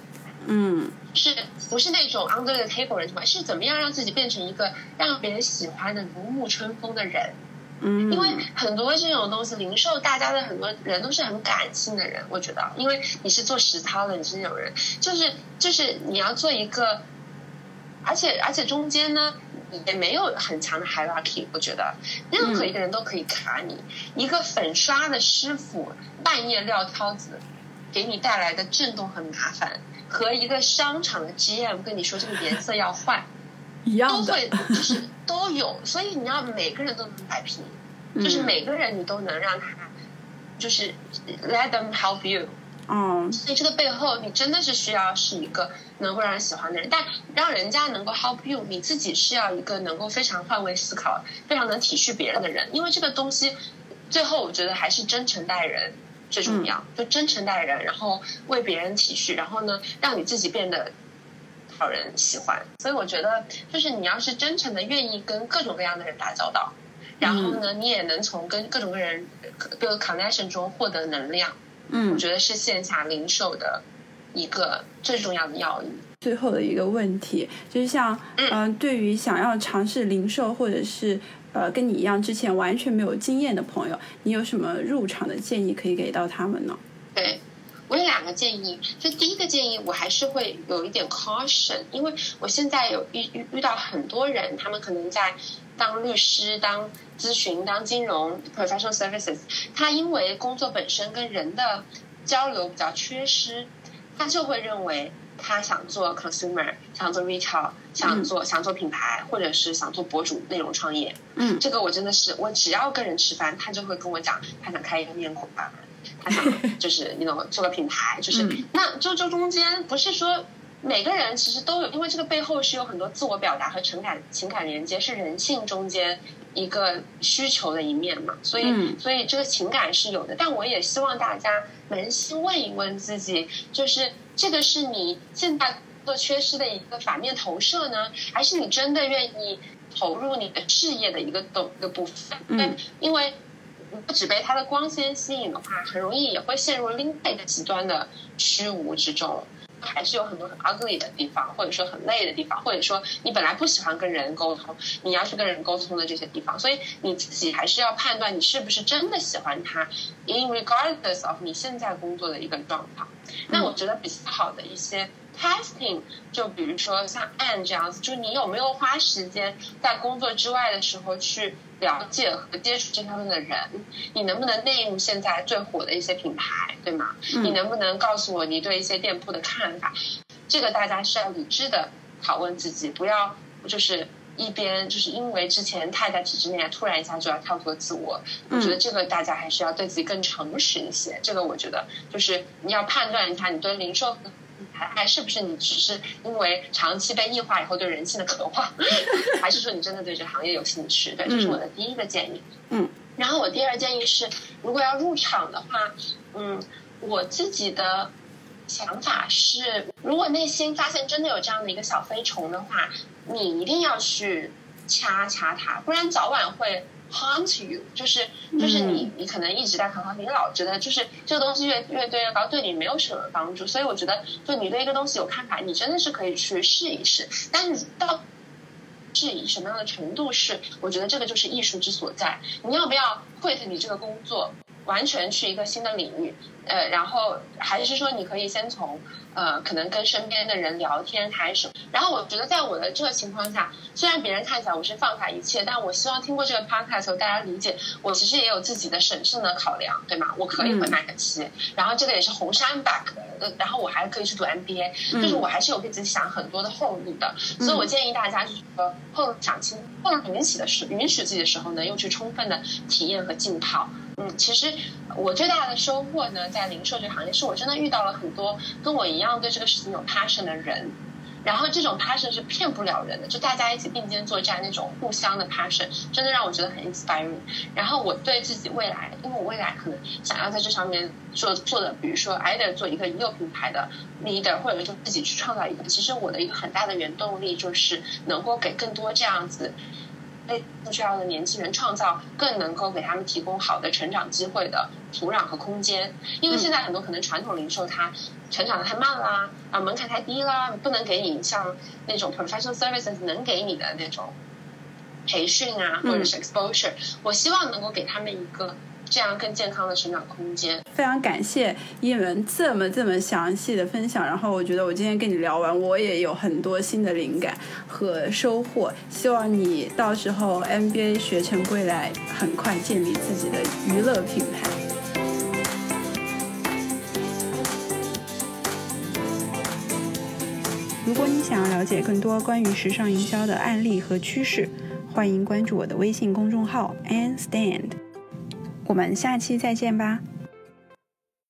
[0.47, 1.37] 嗯是
[1.71, 3.39] 不是那种 under the table 人情关系？
[3.39, 7.35] 是怎么样让自己变成一个让别人喜欢的如沐春风的人？
[7.85, 17.03] 嗯，因为很多这种东西，零售大家的很多人都是很感性的人，我觉得，因为你是做实操的，你是那种人，就是就是你要做一个，
[18.05, 19.35] 而且而且中间呢
[19.87, 21.95] 也没有很强的 hierarchy，我觉得
[22.31, 23.77] 任何一个人都可以卡你，
[24.17, 25.93] 一个粉刷的师傅
[26.23, 27.39] 半夜撂挑子，
[27.93, 33.25] 给你带来的震动和麻烦，和一个商场的 GM 跟你说这个颜色要换。
[33.85, 37.65] 一样的会，就是都有，所以你要每个人都能摆平，
[38.23, 39.67] 就是嗯每个人你都能让他，
[40.57, 40.95] 就是
[41.49, 42.49] let them help you。
[42.89, 47.05] 哦，所以这个背后，你真的是需要是一个能够让人喜欢的人，但
[47.35, 53.57] 让人家能够 help you，你自己是要一个能够非常换位思考、非常能体恤别人的人，因为这个东西，
[54.11, 55.95] 最后我觉得还是真诚待人
[56.29, 60.91] 最重要，就真诚待人，然后为别人体恤，然后呢，让你自己变得
[61.79, 62.63] 讨人喜欢。
[62.81, 66.73] 所以我觉得，就是你要是真诚的愿意跟各种各样的人打交道，
[67.21, 69.29] 然后呢，你也能从跟各种各人
[69.79, 71.53] 比如 connection 中获得能量。
[71.93, 73.83] 我嗯，觉得是线下零售的
[74.35, 75.87] 一个最重要的要义。
[76.21, 81.21] 最后的一个问题就是像嗯、呃对于想要尝试零售或者是
[81.53, 86.79] 呃跟你一样之前完全没有经验的朋友，你有什么入场的建议可以给到他们呢？
[87.15, 87.41] 对，
[87.89, 88.79] 我有两个建议。
[88.99, 95.35] 就第一个建议，我还是会有一点 caution，因为我现在有遇遇遇到很多人，他们可能在
[95.77, 99.39] 当律师、当咨询、当金融 professional services，
[99.75, 101.85] 他因为工作本身跟人的
[102.25, 103.67] 交流比较缺失，
[104.17, 111.15] 他就会认为他想做 consumer，想做 retail，想做、想做品牌，或者是想做博主内容创业。
[111.35, 111.59] 嗯。
[111.59, 115.73] 这个我真的是，我只要跟人吃饭，他就会跟我讲，他想开一个面孔吧，
[116.23, 116.45] 他想
[116.79, 118.65] 就是你 know 做个品牌，就是、嗯。
[118.73, 120.45] 那就这中间不是说
[120.85, 126.19] 每个人其实都有，因为这个背后是有很多自我表达和情感情感连接，是人性中间
[126.55, 139.61] 一个需求的一面嘛，所以、嗯所以这个情感是有的，但我也希望大家扪心问一问自己，就是这个是你现在做缺失的一个反面投射呢，还是你真的愿意
[139.97, 142.39] 投入你的事业的一个懂一个部分？
[142.49, 143.35] 嗯，因为
[143.93, 149.45] 如果只被它的光鲜吸引的话，很容易也会陷入另外一个极端的虚无之中。
[149.83, 159.89] 还是有很多很 ugly 的地方，或者说很累的地方，或者说你本来不喜欢跟人沟通，你要去跟人沟通的这些地方，所以你自己还是要判断你是不是真的喜欢他
[160.27, 163.09] ，in regardless of 你现在工作的一个状况。
[163.49, 165.09] 那我觉得比较好的一些
[165.41, 166.01] testing，
[166.33, 173.59] 就比如说像 Anne 这样子，就是你有没有花时间在工作之外的时候去了解和接触这方面的人？
[174.15, 177.17] 你能不能内入现在最火的一些品牌，对吗？
[177.35, 179.93] 嗯你能不能告诉我你对一些店铺的看法？
[180.49, 181.89] 这个大家是要理智的
[182.23, 183.35] 拷问自己，不要
[183.67, 184.07] 就是
[184.37, 188.21] 一边就是因为之前太在体制内，突然一下就要跳脱自我。
[188.51, 191.19] 我觉得这个大家还是要对自己更诚实一些。
[191.23, 194.17] 这个我觉得就是你要判断一下你对零售
[194.95, 198.73] 还是不是你只是因为长期被异化以后对人性的渴望，
[199.41, 201.15] 还是说你真的对这个行业有兴趣？
[201.15, 202.43] 对，这是我的第一个建议。
[202.71, 202.89] 嗯。
[203.17, 204.29] 然后我第二建议是，
[204.63, 205.93] 如果要入场的话，
[206.33, 206.63] 嗯，
[207.01, 208.11] 我自己的
[208.67, 212.89] 想法是，如果内心发现真的有这样的一个小飞虫的话，
[213.27, 214.51] 你一定要去
[214.89, 217.83] 掐掐它，不然早晚会 haunt you。
[217.95, 218.27] 就是
[218.59, 223.67] 就是你你可能一直在很好，你老觉得就是这个东西越越堆越高，对你没有什么帮助。
[223.67, 228.21] 所以我觉得，就你对一个东西有看法，你真的是可以去试一试，但是到。
[229.15, 232.41] 是以什么样的程度是，我觉得这个就是艺术之所在。
[232.65, 234.55] 你要不要 quit 你这个工作？
[234.85, 236.35] 完全去一个新的领域，
[236.67, 239.01] 呃，然后还是说你可以先从
[239.35, 241.71] 呃，可能跟身边的人聊天开始。
[241.91, 250.35] 然后我觉得在我的这个情况下，虽然别人看起来我是放下一切，但我希望听过这个 podcast 后大家理解，我其实也有自己的审慎的考量，对吗？
[250.37, 257.35] 我可以回麦肯锡，然后这个也是红杉 back 的，然后我还可以去读 MBA，就是我还是有给自己想很多的后路的。
[257.39, 263.89] 所以我建议大家就是说，后想清，后允许的时允许自己的时候呢，又去充分的体验和浸泡。
[264.19, 264.73] 嗯，其实
[265.17, 270.91] 我最大的收获呢，在零售这个行业，是我真的遇到了很多跟我一样对这个事情有 passion 的人，
[271.45, 277.41] 然后这种 passion 是骗不了人的，就大家一起并肩作战那种互相的 passion，真的让我觉得很 inspiring。
[277.75, 283.89] 然后我对自己未来，因为我未来可能想要在这上面做做的，比如说 either 做一个幼品牌的
[284.23, 289.73] leader，或者说自己去创造一个，其实我的一个很大的原动力就是能够给更多这样子。
[290.49, 298.13] 为不需要的年轻人创造更能够给他们提供好的成长机会的土壤和空间，因为现在很多可能传统零售它
[298.51, 301.77] 成长的太慢啦，啊门槛太低啦，不能给你像
[302.07, 304.33] 那种 professional services 能给你的那种
[305.27, 308.75] 培训啊，或者是 exposure，我希望能够给他们一个。
[309.13, 310.83] 这样更健康的成长空间。
[310.95, 317.55] 非常感谢一文这么这么详细的分享，然后我觉得我今天跟你聊完，我也有很多新的灵感
[317.87, 318.91] 和收获。
[319.11, 324.71] 希望你到时候 MBA 学成归来，很快建立自己的娱乐品牌。
[331.05, 334.67] 如果你想要了解更多关于时尚营销的案例和趋势，
[335.13, 337.91] 欢迎关注我的微信公众号 Ann Stand。
[338.87, 340.21] 我们下期再见吧。